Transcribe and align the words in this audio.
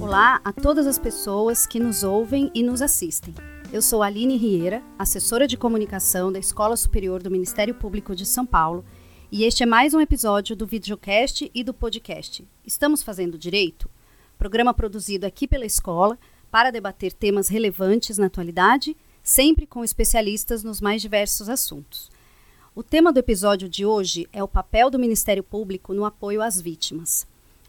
Olá 0.00 0.40
a 0.44 0.52
todas 0.52 0.86
as 0.86 0.98
pessoas 0.98 1.66
que 1.66 1.80
nos 1.80 2.02
ouvem 2.02 2.50
e 2.54 2.62
nos 2.62 2.82
assistem. 2.82 3.34
Eu 3.72 3.80
sou 3.80 4.02
Aline 4.02 4.36
Rieira, 4.36 4.82
assessora 4.98 5.46
de 5.46 5.56
comunicação 5.56 6.32
da 6.32 6.38
Escola 6.38 6.76
Superior 6.76 7.22
do 7.22 7.30
Ministério 7.30 7.74
Público 7.74 8.14
de 8.14 8.26
São 8.26 8.44
Paulo, 8.44 8.84
e 9.32 9.44
este 9.44 9.62
é 9.62 9.66
mais 9.66 9.94
um 9.94 10.00
episódio 10.00 10.56
do 10.56 10.66
videocast 10.66 11.48
e 11.54 11.62
do 11.62 11.72
podcast. 11.72 12.44
Estamos 12.66 13.02
fazendo 13.02 13.38
direito? 13.38 13.88
Programa 14.36 14.74
produzido 14.74 15.24
aqui 15.24 15.46
pela 15.46 15.64
escola 15.64 16.18
para 16.50 16.72
debater 16.72 17.12
temas 17.12 17.46
relevantes 17.46 18.18
na 18.18 18.26
atualidade, 18.26 18.96
sempre 19.22 19.66
com 19.66 19.84
especialistas 19.84 20.64
nos 20.64 20.80
mais 20.80 21.00
diversos 21.00 21.48
assuntos. 21.48 22.09
O 22.72 22.84
tema 22.84 23.12
do 23.12 23.18
episódio 23.18 23.68
de 23.68 23.84
hoje 23.84 24.28
é 24.32 24.44
o 24.44 24.48
papel 24.48 24.90
do 24.90 24.98
Ministério 24.98 25.42
Público 25.42 25.92
no 25.92 26.04
apoio 26.04 26.40
às 26.40 26.60
vítimas. 26.60 27.26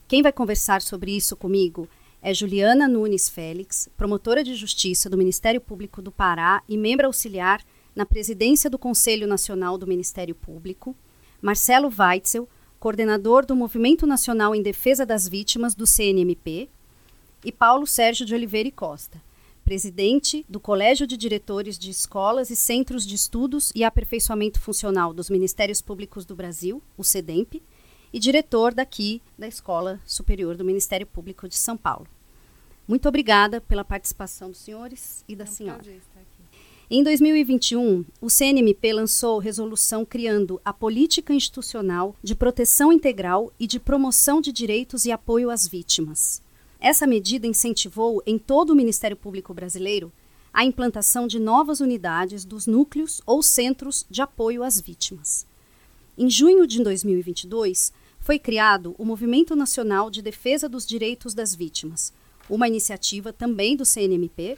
Quem 0.07 0.21
vai 0.21 0.31
conversar 0.31 0.79
sobre 0.79 1.11
isso 1.17 1.35
comigo 1.35 1.89
é 2.21 2.31
Juliana 2.35 2.87
Nunes 2.87 3.27
Félix, 3.27 3.89
promotora 3.97 4.43
de 4.43 4.53
justiça 4.53 5.09
do 5.09 5.17
Ministério 5.17 5.59
Público 5.59 6.03
do 6.03 6.11
Pará 6.11 6.61
e 6.69 6.77
membro 6.77 7.07
auxiliar 7.07 7.63
na 7.95 8.05
presidência 8.05 8.69
do 8.69 8.77
Conselho 8.77 9.25
Nacional 9.25 9.75
do 9.75 9.87
Ministério 9.87 10.35
Público, 10.35 10.95
Marcelo 11.41 11.91
Weitzel, 11.91 12.47
coordenador 12.79 13.43
do 13.43 13.55
Movimento 13.55 14.05
Nacional 14.05 14.53
em 14.53 14.61
Defesa 14.61 15.03
das 15.03 15.27
Vítimas 15.27 15.73
do 15.73 15.87
CNMP, 15.87 16.69
e 17.43 17.51
Paulo 17.51 17.87
Sérgio 17.87 18.23
de 18.23 18.35
Oliveira 18.35 18.69
e 18.69 18.71
Costa, 18.71 19.19
presidente 19.63 20.45
do 20.49 20.59
Colégio 20.59 21.07
de 21.07 21.15
Diretores 21.15 21.77
de 21.77 21.89
Escolas 21.89 22.49
e 22.49 22.55
Centros 22.55 23.05
de 23.05 23.15
Estudos 23.15 23.71
e 23.75 23.83
Aperfeiçoamento 23.83 24.59
Funcional 24.59 25.13
dos 25.13 25.29
Ministérios 25.29 25.81
Públicos 25.81 26.25
do 26.25 26.35
Brasil, 26.35 26.81
o 26.97 27.03
SEDEMP, 27.03 27.61
e 28.13 28.19
diretor 28.19 28.73
daqui 28.73 29.21
da 29.37 29.47
Escola 29.47 29.99
Superior 30.05 30.55
do 30.55 30.65
Ministério 30.65 31.07
Público 31.07 31.47
de 31.47 31.57
São 31.57 31.77
Paulo. 31.77 32.07
Muito 32.87 33.07
obrigada 33.07 33.61
pela 33.61 33.85
participação 33.85 34.49
dos 34.49 34.59
senhores 34.59 35.23
e 35.27 35.35
da 35.35 35.45
é 35.45 35.47
um 35.47 35.51
senhora. 35.51 35.81
Em 36.93 37.01
2021, 37.03 38.03
o 38.19 38.29
CNMP 38.29 38.91
lançou 38.91 39.39
resolução 39.39 40.03
criando 40.03 40.59
a 40.65 40.73
Política 40.73 41.33
Institucional 41.33 42.13
de 42.21 42.35
Proteção 42.35 42.91
Integral 42.91 43.49
e 43.57 43.65
de 43.65 43.79
Promoção 43.79 44.41
de 44.41 44.51
Direitos 44.51 45.05
e 45.05 45.11
Apoio 45.11 45.49
às 45.49 45.65
Vítimas. 45.65 46.41
Essa 46.81 47.05
medida 47.05 47.45
incentivou 47.45 48.23
em 48.25 48.39
todo 48.39 48.71
o 48.71 48.75
Ministério 48.75 49.15
Público 49.15 49.53
brasileiro 49.53 50.11
a 50.51 50.65
implantação 50.65 51.27
de 51.27 51.39
novas 51.39 51.79
unidades 51.79 52.43
dos 52.43 52.65
núcleos 52.65 53.21
ou 53.23 53.43
centros 53.43 54.03
de 54.09 54.19
apoio 54.19 54.63
às 54.63 54.81
vítimas. 54.81 55.45
Em 56.17 56.27
junho 56.27 56.65
de 56.65 56.83
2022, 56.83 57.93
foi 58.19 58.39
criado 58.39 58.95
o 58.97 59.05
Movimento 59.05 59.55
Nacional 59.55 60.09
de 60.09 60.23
Defesa 60.23 60.67
dos 60.67 60.85
Direitos 60.85 61.35
das 61.35 61.53
Vítimas, 61.53 62.11
uma 62.49 62.67
iniciativa 62.67 63.31
também 63.31 63.77
do 63.77 63.85
CNMP, 63.85 64.57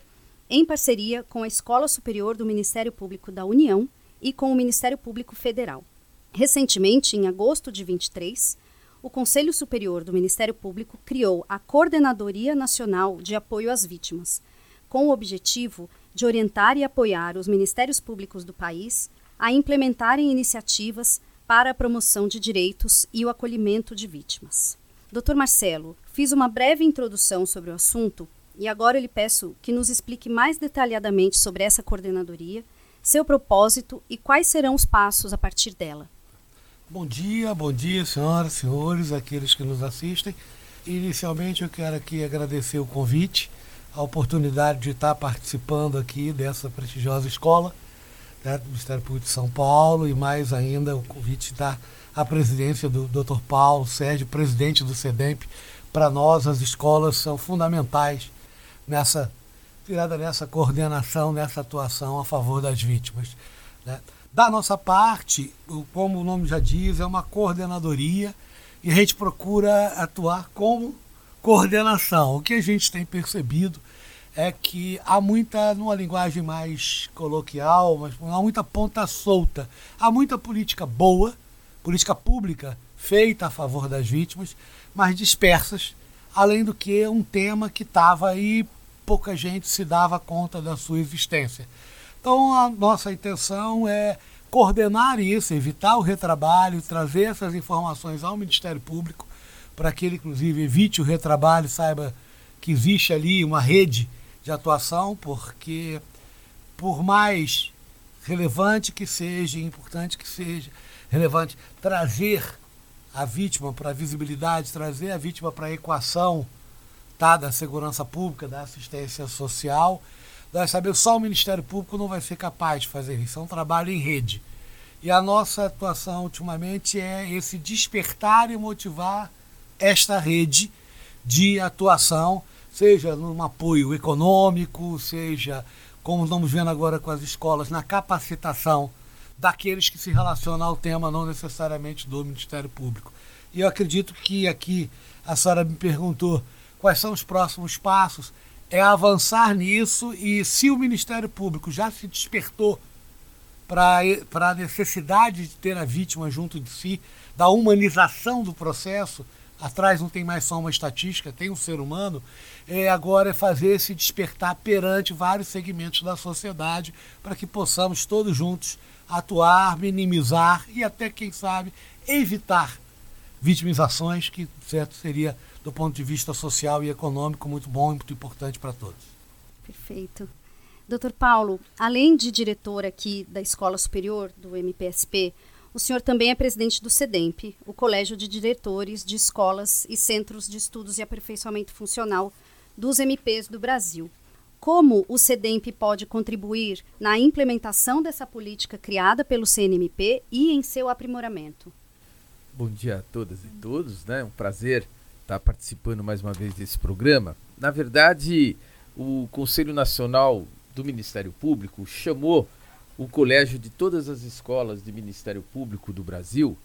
em 0.49 0.65
parceria 0.65 1.23
com 1.23 1.43
a 1.43 1.47
Escola 1.47 1.89
Superior 1.89 2.37
do 2.37 2.45
Ministério 2.45 2.91
Público 2.91 3.33
da 3.33 3.43
União 3.43 3.87
e 4.21 4.31
com 4.31 4.49
o 4.49 4.55
Ministério 4.55 4.97
Público 4.97 5.35
Federal. 5.35 5.83
Recentemente, 6.31 7.17
em 7.17 7.27
agosto 7.27 7.69
de 7.69 7.83
23, 7.83 8.57
o 9.03 9.09
Conselho 9.09 9.51
Superior 9.51 10.01
do 10.01 10.13
Ministério 10.13 10.53
Público 10.53 10.97
criou 11.03 11.45
a 11.49 11.59
Coordenadoria 11.59 12.55
Nacional 12.55 13.17
de 13.21 13.35
Apoio 13.35 13.69
às 13.69 13.85
Vítimas, 13.85 14.41
com 14.87 15.09
o 15.09 15.11
objetivo 15.11 15.89
de 16.15 16.25
orientar 16.25 16.77
e 16.77 16.85
apoiar 16.85 17.35
os 17.35 17.45
ministérios 17.45 17.99
públicos 17.99 18.45
do 18.45 18.53
país 18.53 19.09
a 19.37 19.51
implementarem 19.51 20.31
iniciativas 20.31 21.19
para 21.45 21.71
a 21.71 21.73
promoção 21.73 22.29
de 22.29 22.39
direitos 22.39 23.05
e 23.11 23.25
o 23.25 23.29
acolhimento 23.29 23.93
de 23.93 24.07
vítimas. 24.07 24.77
Dr. 25.11 25.35
Marcelo, 25.35 25.97
fiz 26.13 26.31
uma 26.31 26.47
breve 26.47 26.85
introdução 26.85 27.45
sobre 27.45 27.71
o 27.71 27.73
assunto 27.73 28.25
e 28.57 28.69
agora 28.69 29.01
lhe 29.01 29.09
peço 29.09 29.53
que 29.61 29.73
nos 29.73 29.89
explique 29.89 30.29
mais 30.29 30.57
detalhadamente 30.57 31.37
sobre 31.37 31.63
essa 31.63 31.83
coordenadoria, 31.83 32.63
seu 33.01 33.25
propósito 33.25 34.01
e 34.09 34.15
quais 34.15 34.47
serão 34.47 34.73
os 34.73 34.85
passos 34.85 35.33
a 35.33 35.37
partir 35.37 35.75
dela. 35.75 36.09
Bom 36.93 37.07
dia, 37.07 37.55
bom 37.55 37.73
dia, 37.73 38.05
senhoras, 38.05 38.53
senhores, 38.53 39.11
aqueles 39.11 39.55
que 39.55 39.63
nos 39.63 39.81
assistem. 39.81 40.35
Inicialmente 40.85 41.63
eu 41.63 41.69
quero 41.69 41.95
aqui 41.95 42.23
agradecer 42.23 42.77
o 42.77 42.85
convite, 42.85 43.49
a 43.95 44.01
oportunidade 44.03 44.81
de 44.81 44.91
estar 44.91 45.15
participando 45.15 45.97
aqui 45.97 46.31
dessa 46.31 46.69
prestigiosa 46.69 47.27
escola 47.27 47.73
né, 48.45 48.59
do 48.59 48.65
Ministério 48.65 49.01
Público 49.01 49.25
de 49.25 49.31
São 49.31 49.49
Paulo 49.49 50.07
e 50.07 50.13
mais 50.13 50.53
ainda 50.53 50.95
o 50.95 51.01
convite 51.01 51.55
da 51.55 51.79
a 52.15 52.23
presidência 52.23 52.87
do 52.87 53.07
Dr. 53.07 53.39
Paulo 53.47 53.87
Sérgio, 53.87 54.27
presidente 54.27 54.83
do 54.83 54.93
SEDEMP. 54.93 55.49
Para 55.91 56.11
nós, 56.11 56.45
as 56.45 56.61
escolas 56.61 57.17
são 57.17 57.39
fundamentais 57.39 58.29
nessa 58.87 59.31
tirada 59.83 60.15
nessa 60.15 60.45
coordenação, 60.45 61.33
nessa 61.33 61.61
atuação 61.61 62.19
a 62.19 62.23
favor 62.23 62.61
das 62.61 62.79
vítimas. 62.79 63.35
Né? 63.83 63.99
Da 64.33 64.49
nossa 64.49 64.75
parte, 64.75 65.53
como 65.93 66.19
o 66.19 66.23
nome 66.23 66.47
já 66.47 66.57
diz, 66.57 66.99
é 66.99 67.05
uma 67.05 67.21
coordenadoria 67.21 68.33
e 68.83 68.89
a 68.89 68.95
gente 68.95 69.13
procura 69.13 69.89
atuar 69.89 70.49
como 70.55 70.95
coordenação. 71.39 72.37
O 72.37 72.41
que 72.41 72.55
a 72.55 72.61
gente 72.61 72.91
tem 72.91 73.05
percebido 73.05 73.79
é 74.35 74.51
que 74.51 74.99
há 75.05 75.21
muita, 75.21 75.75
numa 75.75 75.93
linguagem 75.93 76.41
mais 76.41 77.11
coloquial, 77.13 77.95
mas 77.95 78.15
há 78.19 78.41
muita 78.41 78.63
ponta 78.63 79.05
solta, 79.05 79.69
há 79.99 80.09
muita 80.09 80.35
política 80.35 80.83
boa, 80.83 81.35
política 81.83 82.15
pública 82.15 82.75
feita 82.97 83.45
a 83.45 83.51
favor 83.51 83.87
das 83.87 84.07
vítimas, 84.07 84.55
mas 84.95 85.15
dispersas, 85.15 85.95
além 86.33 86.63
do 86.63 86.73
que 86.73 87.07
um 87.07 87.21
tema 87.21 87.69
que 87.69 87.83
estava 87.83 88.29
aí, 88.29 88.67
pouca 89.05 89.35
gente 89.35 89.67
se 89.67 89.85
dava 89.85 90.19
conta 90.19 90.59
da 90.59 90.75
sua 90.75 90.99
existência. 90.99 91.67
Então 92.23 92.53
a 92.53 92.69
nossa 92.69 93.11
intenção 93.11 93.85
é 93.85 94.17
coordenar 94.49 95.19
isso, 95.19 95.53
evitar 95.53 95.97
o 95.97 96.01
retrabalho, 96.01 96.81
trazer 96.81 97.23
essas 97.23 97.53
informações 97.53 98.23
ao 98.23 98.37
Ministério 98.37 98.79
Público, 98.79 99.27
para 99.75 99.91
que 99.91 100.05
ele, 100.05 100.15
inclusive, 100.15 100.63
evite 100.63 101.01
o 101.01 101.03
retrabalho, 101.03 101.67
saiba 101.67 102.15
que 102.61 102.71
existe 102.71 103.11
ali 103.11 103.43
uma 103.43 103.59
rede 103.59 104.09
de 104.41 104.53
atuação, 104.53 105.17
porque 105.17 106.01
por 106.77 107.03
mais 107.03 107.73
relevante 108.23 108.93
que 108.93 109.05
seja, 109.05 109.59
importante 109.59 110.17
que 110.17 110.25
seja, 110.25 110.71
relevante 111.09 111.57
trazer 111.81 112.57
a 113.13 113.25
vítima 113.25 113.73
para 113.73 113.89
a 113.89 113.93
visibilidade, 113.93 114.71
trazer 114.71 115.11
a 115.11 115.17
vítima 115.17 115.51
para 115.51 115.65
a 115.65 115.73
equação 115.73 116.47
tá, 117.17 117.35
da 117.35 117.51
segurança 117.51 118.05
pública, 118.05 118.47
da 118.47 118.61
assistência 118.61 119.27
social, 119.27 120.01
nós 120.53 120.69
sabemos 120.69 120.99
só 120.99 121.17
o 121.17 121.19
Ministério 121.19 121.63
Público 121.63 121.97
não 121.97 122.07
vai 122.07 122.21
ser 122.21 122.35
capaz 122.35 122.83
de 122.83 122.89
fazer 122.89 123.15
isso, 123.15 123.39
é 123.39 123.41
um 123.41 123.47
trabalho 123.47 123.91
em 123.91 123.99
rede. 123.99 124.41
E 125.01 125.11
a 125.11 125.21
nossa 125.21 125.65
atuação 125.65 126.23
ultimamente 126.23 126.99
é 126.99 127.29
esse 127.29 127.57
despertar 127.57 128.49
e 128.51 128.57
motivar 128.57 129.31
esta 129.79 130.19
rede 130.19 130.71
de 131.25 131.59
atuação 131.59 132.41
seja 132.73 133.15
num 133.15 133.41
apoio 133.43 133.93
econômico, 133.93 134.97
seja, 134.97 135.63
como 136.01 136.23
estamos 136.23 136.51
vendo 136.51 136.69
agora 136.71 136.99
com 136.99 137.11
as 137.11 137.21
escolas, 137.21 137.69
na 137.69 137.83
capacitação 137.83 138.89
daqueles 139.37 139.89
que 139.89 139.97
se 139.97 140.11
relacionam 140.11 140.65
ao 140.65 140.75
tema, 140.75 141.11
não 141.11 141.25
necessariamente 141.25 142.07
do 142.07 142.25
Ministério 142.25 142.69
Público. 142.69 143.13
E 143.53 143.59
eu 143.59 143.67
acredito 143.67 144.13
que 144.13 144.47
aqui 144.47 144.89
a 145.25 145.35
senhora 145.35 145.63
me 145.63 145.75
perguntou 145.75 146.41
quais 146.79 146.97
são 146.97 147.11
os 147.11 147.21
próximos 147.21 147.77
passos, 147.77 148.33
é 148.73 148.81
avançar 148.81 149.53
nisso 149.53 150.15
e 150.15 150.43
se 150.43 150.71
o 150.71 150.77
Ministério 150.79 151.29
Público 151.29 151.71
já 151.71 151.91
se 151.91 152.07
despertou 152.07 152.81
para 153.67 154.01
a 154.49 154.53
necessidade 154.55 155.43
de 155.43 155.55
ter 155.57 155.77
a 155.77 155.85
vítima 155.85 156.27
junto 156.31 156.59
de 156.59 156.71
si, 156.71 156.99
da 157.37 157.47
humanização 157.49 158.41
do 158.41 158.51
processo, 158.51 159.23
atrás 159.61 160.01
não 160.01 160.09
tem 160.09 160.23
mais 160.23 160.43
só 160.43 160.57
uma 160.57 160.71
estatística, 160.71 161.31
tem 161.31 161.51
um 161.51 161.55
ser 161.55 161.79
humano, 161.79 162.21
é, 162.67 162.89
agora 162.89 163.29
é 163.29 163.33
fazer 163.33 163.75
esse 163.75 163.93
despertar 163.93 164.55
perante 164.55 165.13
vários 165.13 165.49
segmentos 165.49 166.01
da 166.01 166.17
sociedade 166.17 166.95
para 167.21 167.35
que 167.35 167.45
possamos 167.45 168.07
todos 168.07 168.35
juntos 168.35 168.79
atuar, 169.07 169.77
minimizar 169.77 170.65
e 170.67 170.83
até, 170.83 171.11
quem 171.11 171.31
sabe, 171.31 171.71
evitar 172.07 172.75
vitimizações, 173.39 174.29
que 174.29 174.47
certo 174.67 174.95
seria, 174.95 175.37
do 175.63 175.71
ponto 175.71 175.95
de 175.95 176.03
vista 176.03 176.33
social 176.33 176.83
e 176.83 176.89
econômico, 176.89 177.47
muito 177.47 177.69
bom 177.69 177.91
e 177.91 177.95
muito 177.95 178.13
importante 178.13 178.59
para 178.59 178.73
todos. 178.73 179.03
Perfeito. 179.65 180.29
Doutor 180.87 181.13
Paulo, 181.13 181.59
além 181.79 182.17
de 182.17 182.29
diretor 182.29 182.85
aqui 182.85 183.25
da 183.29 183.41
Escola 183.41 183.77
Superior 183.77 184.31
do 184.35 184.57
MPSP, 184.57 185.33
o 185.73 185.79
senhor 185.79 186.01
também 186.01 186.29
é 186.29 186.35
presidente 186.35 186.83
do 186.83 186.89
CEDEMP, 186.89 187.55
o 187.65 187.73
Colégio 187.73 188.15
de 188.17 188.27
Diretores 188.27 189.03
de 189.03 189.15
Escolas 189.15 189.87
e 189.89 189.95
Centros 189.95 190.47
de 190.47 190.57
Estudos 190.57 190.97
e 190.97 191.01
Aperfeiçoamento 191.01 191.71
Funcional 191.71 192.31
dos 192.77 192.99
MPs 192.99 193.47
do 193.47 193.59
Brasil. 193.59 194.11
como 194.63 195.03
o 195.09 195.17
CEDEMP 195.17 195.73
pode 195.73 196.05
contribuir 196.05 196.85
na 196.97 197.19
implementação 197.19 198.01
dessa 198.01 198.25
política 198.25 198.77
criada 198.77 199.25
pelo 199.25 199.45
CNMP 199.45 200.23
e 200.31 200.51
em 200.53 200.63
seu 200.63 200.87
aprimoramento. 200.87 201.69
Bom 202.53 202.69
dia 202.69 202.99
a 202.99 203.01
todas 203.01 203.43
e 203.43 203.49
todos, 203.61 204.05
né? 204.05 204.23
Um 204.23 204.29
prazer 204.29 204.87
estar 205.23 205.39
participando 205.39 206.03
mais 206.03 206.21
uma 206.21 206.33
vez 206.33 206.53
desse 206.53 206.77
programa. 206.77 207.35
Na 207.57 207.71
verdade, 207.71 208.55
o 208.95 209.27
Conselho 209.31 209.73
Nacional 209.73 210.45
do 210.75 210.83
Ministério 210.83 211.31
Público 211.31 211.85
chamou 211.85 212.47
o 212.97 213.07
colégio 213.07 213.57
de 213.57 213.69
todas 213.69 214.09
as 214.09 214.21
escolas 214.21 214.83
de 214.83 214.91
Ministério 214.91 215.41
Público 215.53 215.91
do 215.91 216.03
Brasil 216.03 216.57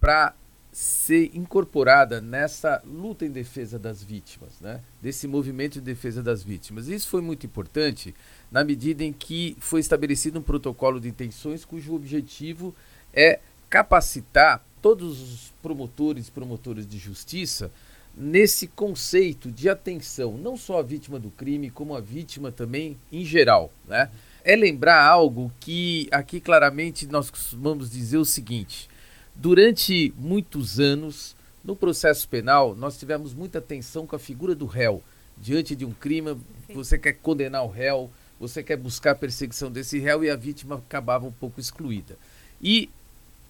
para 0.00 0.34
ser 0.72 1.30
incorporada 1.34 2.20
nessa 2.20 2.82
luta 2.84 3.24
em 3.24 3.30
defesa 3.30 3.78
das 3.78 4.02
vítimas, 4.02 4.50
né? 4.60 4.80
desse 5.00 5.26
movimento 5.26 5.74
de 5.74 5.80
defesa 5.80 6.22
das 6.22 6.42
vítimas. 6.42 6.88
Isso 6.88 7.08
foi 7.08 7.22
muito 7.22 7.46
importante 7.46 8.14
na 8.50 8.62
medida 8.62 9.02
em 9.02 9.12
que 9.12 9.56
foi 9.60 9.80
estabelecido 9.80 10.38
um 10.38 10.42
protocolo 10.42 11.00
de 11.00 11.08
intenções 11.08 11.64
cujo 11.64 11.94
objetivo 11.94 12.74
é 13.12 13.40
capacitar 13.70 14.62
todos 14.82 15.20
os 15.20 15.52
promotores 15.62 16.28
e 16.28 16.30
promotoras 16.30 16.86
de 16.86 16.98
justiça 16.98 17.70
nesse 18.16 18.66
conceito 18.66 19.50
de 19.50 19.68
atenção, 19.68 20.38
não 20.38 20.56
só 20.56 20.78
à 20.78 20.82
vítima 20.82 21.18
do 21.18 21.30
crime, 21.30 21.70
como 21.70 21.94
à 21.94 22.00
vítima 22.00 22.50
também 22.50 22.96
em 23.12 23.24
geral. 23.24 23.70
Né? 23.86 24.10
É 24.42 24.56
lembrar 24.56 25.04
algo 25.04 25.52
que 25.60 26.08
aqui 26.10 26.40
claramente 26.40 27.06
nós 27.06 27.28
costumamos 27.28 27.90
dizer 27.90 28.16
o 28.16 28.24
seguinte: 28.24 28.88
durante 29.34 30.14
muitos 30.16 30.80
anos, 30.80 31.36
no 31.62 31.76
processo 31.76 32.28
penal, 32.28 32.74
nós 32.74 32.96
tivemos 32.96 33.34
muita 33.34 33.58
atenção 33.58 34.06
com 34.06 34.16
a 34.16 34.20
figura 34.20 34.54
do 34.54 34.66
réu. 34.66 35.02
Diante 35.36 35.76
de 35.76 35.84
um 35.84 35.92
crime, 35.92 36.36
você 36.72 36.96
quer 36.96 37.12
condenar 37.14 37.62
o 37.64 37.68
réu, 37.68 38.10
você 38.40 38.62
quer 38.62 38.76
buscar 38.76 39.10
a 39.10 39.14
perseguição 39.16 39.70
desse 39.70 39.98
réu 39.98 40.24
e 40.24 40.30
a 40.30 40.36
vítima 40.36 40.76
acabava 40.76 41.26
um 41.26 41.32
pouco 41.32 41.60
excluída. 41.60 42.16
E 42.62 42.88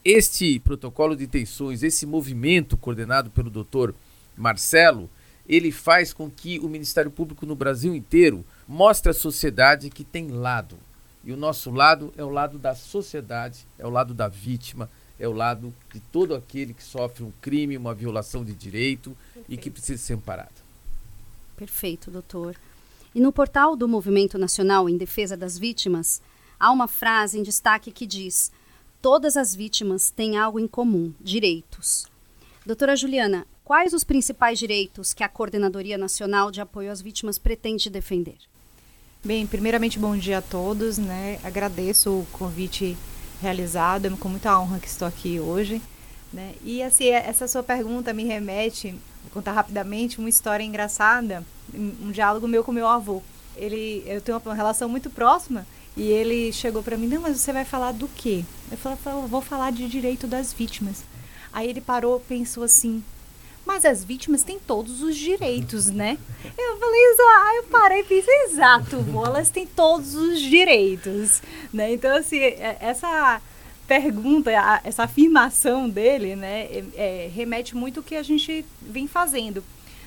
este 0.05 0.59
protocolo 0.59 1.15
de 1.15 1.25
intenções, 1.25 1.85
esse 1.85 2.07
movimento 2.07 2.77
coordenado 2.77 3.31
pelo 3.31 3.51
doutor 3.51 3.95
Marcelo, 4.37 5.09
ele 5.49 5.71
faz 5.71 6.13
com 6.13 6.31
que 6.31 6.59
o 6.59 6.69
Ministério 6.69 7.11
Público 7.11 7.47
no 7.47 7.55
Brasil 7.55 7.95
inteiro 7.95 8.45
mostre 8.67 9.11
à 9.11 9.15
sociedade 9.15 9.91
que 9.91 10.05
tem 10.05 10.29
lado. 10.29 10.77
E 11.25 11.33
o 11.33 11.37
nosso 11.37 11.71
lado 11.71 12.13
é 12.17 12.25
o 12.25 12.31
lado 12.31 12.59
da 12.59 12.75
sociedade, 12.75 13.67
é 13.79 13.87
o 13.87 13.91
lado 13.91 14.15
da 14.15 14.29
vítima, 14.29 14.89
é 15.19 15.27
o 15.27 15.33
lado 15.33 15.75
de 15.93 16.01
todo 16.01 16.35
aquele 16.35 16.75
que 16.75 16.83
sofre 16.83 17.25
um 17.25 17.33
crime, 17.41 17.77
uma 17.77 17.95
violação 17.95 18.45
de 18.45 18.55
direito 18.55 19.17
Perfeito. 19.35 19.53
e 19.53 19.57
que 19.57 19.71
precisa 19.71 20.03
ser 20.03 20.15
amparado. 20.15 20.55
Perfeito, 21.57 22.11
doutor. 22.11 22.55
E 23.15 23.21
no 23.21 23.33
portal 23.33 23.75
do 23.75 23.89
Movimento 23.89 24.37
Nacional 24.37 24.89
em 24.89 24.97
Defesa 24.97 25.37
das 25.37 25.57
Vítimas, 25.57 26.21
há 26.61 26.71
uma 26.71 26.87
frase 26.87 27.39
em 27.39 27.43
destaque 27.43 27.91
que 27.91 28.07
diz: 28.07 28.53
Todas 29.01 29.37
as 29.37 29.55
vítimas 29.55 30.11
têm 30.11 30.37
algo 30.37 30.61
em 30.61 30.69
comum, 30.69 31.15
direitos. 31.21 32.07
Doutora 32.65 32.95
Juliana, 32.95 33.47
Quais 33.67 33.93
os 33.93 34.05
principais 34.05 34.61
direitos 34.61 35.13
que 35.13 35.25
a 35.25 35.29
Coordenadoria 35.29 35.99
Nacional 35.99 36.53
de 36.53 36.61
Apoio 36.61 36.89
às 36.89 37.03
Vítimas 37.03 37.37
pretende 37.37 37.91
defender? 37.91 38.37
Bem, 39.25 39.45
primeiramente, 39.45 39.99
bom 39.99 40.17
dia 40.17 40.39
a 40.39 40.41
todos. 40.41 40.99
Né? 40.99 41.41
Agradeço 41.43 42.11
o 42.11 42.27
convite 42.31 42.97
realizado, 43.43 44.07
é 44.07 44.11
com 44.11 44.29
muita 44.29 44.57
honra 44.57 44.79
que 44.79 44.87
estou 44.87 45.09
aqui 45.09 45.41
hoje. 45.41 45.83
Né? 46.33 46.55
E 46.63 46.81
assim, 46.81 47.09
essa 47.09 47.49
sua 47.49 47.61
pergunta 47.61 48.13
me 48.13 48.23
remete, 48.23 48.93
vou 49.25 49.33
contar 49.33 49.51
rapidamente, 49.51 50.21
uma 50.21 50.29
história 50.29 50.63
engraçada, 50.63 51.45
um 51.75 52.13
diálogo 52.13 52.47
meu 52.47 52.63
com 52.63 52.71
meu 52.71 52.87
avô. 52.87 53.21
Ele, 53.57 54.05
eu 54.07 54.21
tenho 54.21 54.41
uma 54.45 54.55
relação 54.55 54.89
muito 54.89 55.11
próxima 55.11 55.67
e 55.97 56.03
ele 56.05 56.53
chegou 56.53 56.85
para 56.85 56.97
mim, 56.97 57.09
não, 57.09 57.23
mas 57.23 57.41
você 57.41 57.53
vai 57.53 57.65
falar 57.65 57.91
do 57.91 58.07
quê? 58.07 58.45
Eu 58.71 58.79
falei, 58.79 58.97
vou 59.27 59.43
falar 59.43 59.73
de 59.73 59.89
direito 59.89 60.29
das 60.29 60.53
vítimas. 60.53 61.03
Aí 61.53 61.69
ele 61.69 61.81
parou, 61.81 62.21
pensou 62.21 62.63
assim, 62.63 63.03
mas 63.67 63.85
as 63.85 64.05
vítimas 64.05 64.45
têm 64.45 64.59
todos 64.59 65.03
os 65.03 65.17
direitos, 65.17 65.87
né? 65.87 66.17
Eu 66.57 66.79
falei 66.79 67.01
isso, 67.13 67.23
aí 67.23 67.57
eu 67.57 67.63
parei 67.65 68.01
e 68.01 68.05
pensei, 68.05 68.35
exato, 68.45 69.05
elas 69.27 69.51
têm 69.51 69.67
todos 69.67 70.15
os 70.15 70.41
direitos, 70.41 71.43
né? 71.73 71.93
Então, 71.93 72.17
assim, 72.17 72.39
é, 72.39 72.77
essa 72.81 73.43
pergunta, 73.87 74.51
essa 74.83 75.05
afirmação 75.05 75.89
dele, 75.89 76.35
né, 76.35 76.65
é, 76.65 76.85
é, 76.95 77.31
remete 77.33 77.77
muito 77.77 78.01
ao 78.01 78.05
que 78.05 78.17
a 78.17 78.23
gente 78.23 78.65
vem 78.81 79.07
fazendo. 79.07 79.63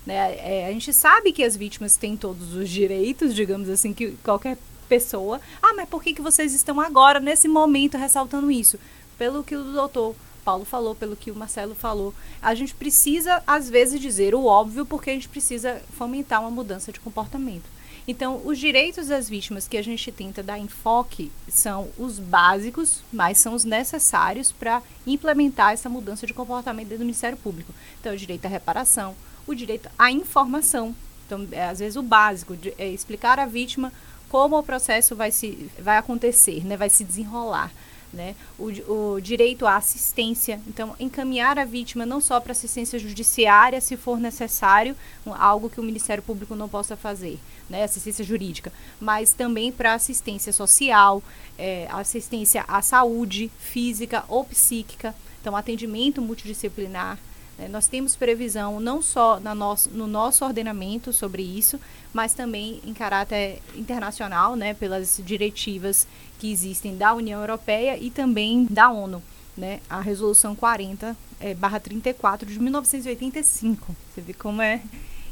Né? 0.05 0.15
É, 0.15 0.67
a 0.67 0.71
gente 0.71 0.91
sabe 0.91 1.31
que 1.31 1.43
as 1.43 1.55
vítimas 1.55 1.95
têm 1.95 2.17
todos 2.17 2.55
os 2.55 2.69
direitos, 2.69 3.33
digamos 3.33 3.69
assim, 3.69 3.93
que 3.93 4.11
qualquer 4.23 4.57
pessoa. 4.87 5.39
Ah, 5.61 5.73
mas 5.75 5.87
por 5.87 6.01
que, 6.01 6.13
que 6.13 6.21
vocês 6.21 6.53
estão 6.53 6.79
agora, 6.81 7.19
nesse 7.19 7.47
momento, 7.47 7.97
ressaltando 7.97 8.49
isso? 8.49 8.79
Pelo 9.17 9.43
que 9.43 9.55
o 9.55 9.63
doutor 9.63 10.15
Paulo 10.39 10.65
falou, 10.65 10.95
pelo 10.95 11.15
que 11.15 11.31
o 11.31 11.35
Marcelo 11.35 11.75
falou. 11.75 12.13
A 12.41 12.55
gente 12.55 12.73
precisa, 12.73 13.43
às 13.45 13.69
vezes, 13.69 13.99
dizer 13.99 14.33
o 14.33 14.45
óbvio, 14.45 14.85
porque 14.85 15.09
a 15.09 15.13
gente 15.13 15.29
precisa 15.29 15.81
fomentar 15.97 16.41
uma 16.41 16.51
mudança 16.51 16.91
de 16.91 16.99
comportamento. 16.99 17.69
Então, 18.07 18.41
os 18.43 18.57
direitos 18.57 19.07
das 19.07 19.29
vítimas 19.29 19.67
que 19.67 19.77
a 19.77 19.83
gente 19.83 20.11
tenta 20.11 20.41
dar 20.41 20.57
enfoque 20.57 21.31
são 21.47 21.89
os 21.97 22.17
básicos, 22.17 23.03
mas 23.13 23.37
são 23.37 23.53
os 23.53 23.63
necessários 23.63 24.51
para 24.51 24.81
implementar 25.05 25.73
essa 25.73 25.87
mudança 25.87 26.25
de 26.25 26.33
comportamento 26.33 26.89
do 26.89 26.99
Ministério 26.99 27.37
Público. 27.37 27.71
Então, 27.99 28.11
o 28.11 28.17
direito 28.17 28.45
à 28.45 28.49
reparação, 28.49 29.15
o 29.45 29.53
direito 29.53 29.89
à 29.97 30.11
informação. 30.11 30.95
Então, 31.27 31.47
é, 31.51 31.65
às 31.65 31.77
vezes, 31.77 31.97
o 31.97 32.01
básico, 32.01 32.55
de, 32.55 32.73
é 32.79 32.87
explicar 32.87 33.37
à 33.37 33.45
vítima 33.45 33.93
como 34.27 34.57
o 34.57 34.63
processo 34.63 35.15
vai, 35.15 35.31
se, 35.31 35.69
vai 35.79 35.97
acontecer, 35.97 36.65
né, 36.65 36.75
vai 36.75 36.89
se 36.89 37.03
desenrolar 37.03 37.71
né? 38.11 38.35
O, 38.57 38.65
o, 38.91 39.21
direito 39.21 39.65
à 39.65 39.75
assistência. 39.75 40.59
Então, 40.67 40.95
encaminhar 40.99 41.59
a 41.59 41.65
vítima 41.65 42.05
não 42.05 42.19
só 42.19 42.39
para 42.39 42.51
assistência 42.51 42.97
judiciária, 42.97 43.79
se 43.79 43.95
for 43.95 44.19
necessário, 44.19 44.95
algo 45.25 45.69
que 45.69 45.79
o 45.79 45.83
Ministério 45.83 46.23
Público 46.23 46.55
não 46.55 46.67
possa 46.67 46.97
fazer, 46.97 47.39
né? 47.69 47.83
assistência 47.83 48.25
jurídica, 48.25 48.71
mas 48.99 49.33
também 49.33 49.71
para 49.71 49.93
assistência 49.93 50.51
social, 50.51 51.23
é, 51.57 51.87
assistência 51.91 52.65
à 52.67 52.81
saúde 52.81 53.51
física 53.59 54.23
ou 54.27 54.43
psíquica. 54.43 55.15
Então, 55.41 55.55
atendimento 55.55 56.21
multidisciplinar? 56.21 57.17
Nós 57.67 57.87
temos 57.87 58.15
previsão 58.15 58.79
não 58.79 59.01
só 59.01 59.39
na 59.39 59.53
nosso, 59.53 59.89
no 59.89 60.07
nosso 60.07 60.45
ordenamento 60.45 61.11
sobre 61.11 61.41
isso, 61.43 61.79
mas 62.13 62.33
também 62.33 62.79
em 62.85 62.93
caráter 62.93 63.61
internacional, 63.75 64.55
né, 64.55 64.73
pelas 64.73 65.19
diretivas 65.23 66.07
que 66.39 66.51
existem 66.51 66.95
da 66.95 67.13
União 67.13 67.41
Europeia 67.41 67.97
e 67.97 68.09
também 68.09 68.65
da 68.65 68.89
ONU. 68.89 69.21
Né, 69.57 69.81
a 69.89 69.99
Resolução 69.99 70.55
40 70.55 71.17
é, 71.39 71.53
barra 71.53 71.79
34 71.81 72.49
de 72.49 72.59
1985. 72.59 73.95
Você 74.13 74.21
vê 74.21 74.33
como 74.33 74.61
é. 74.61 74.81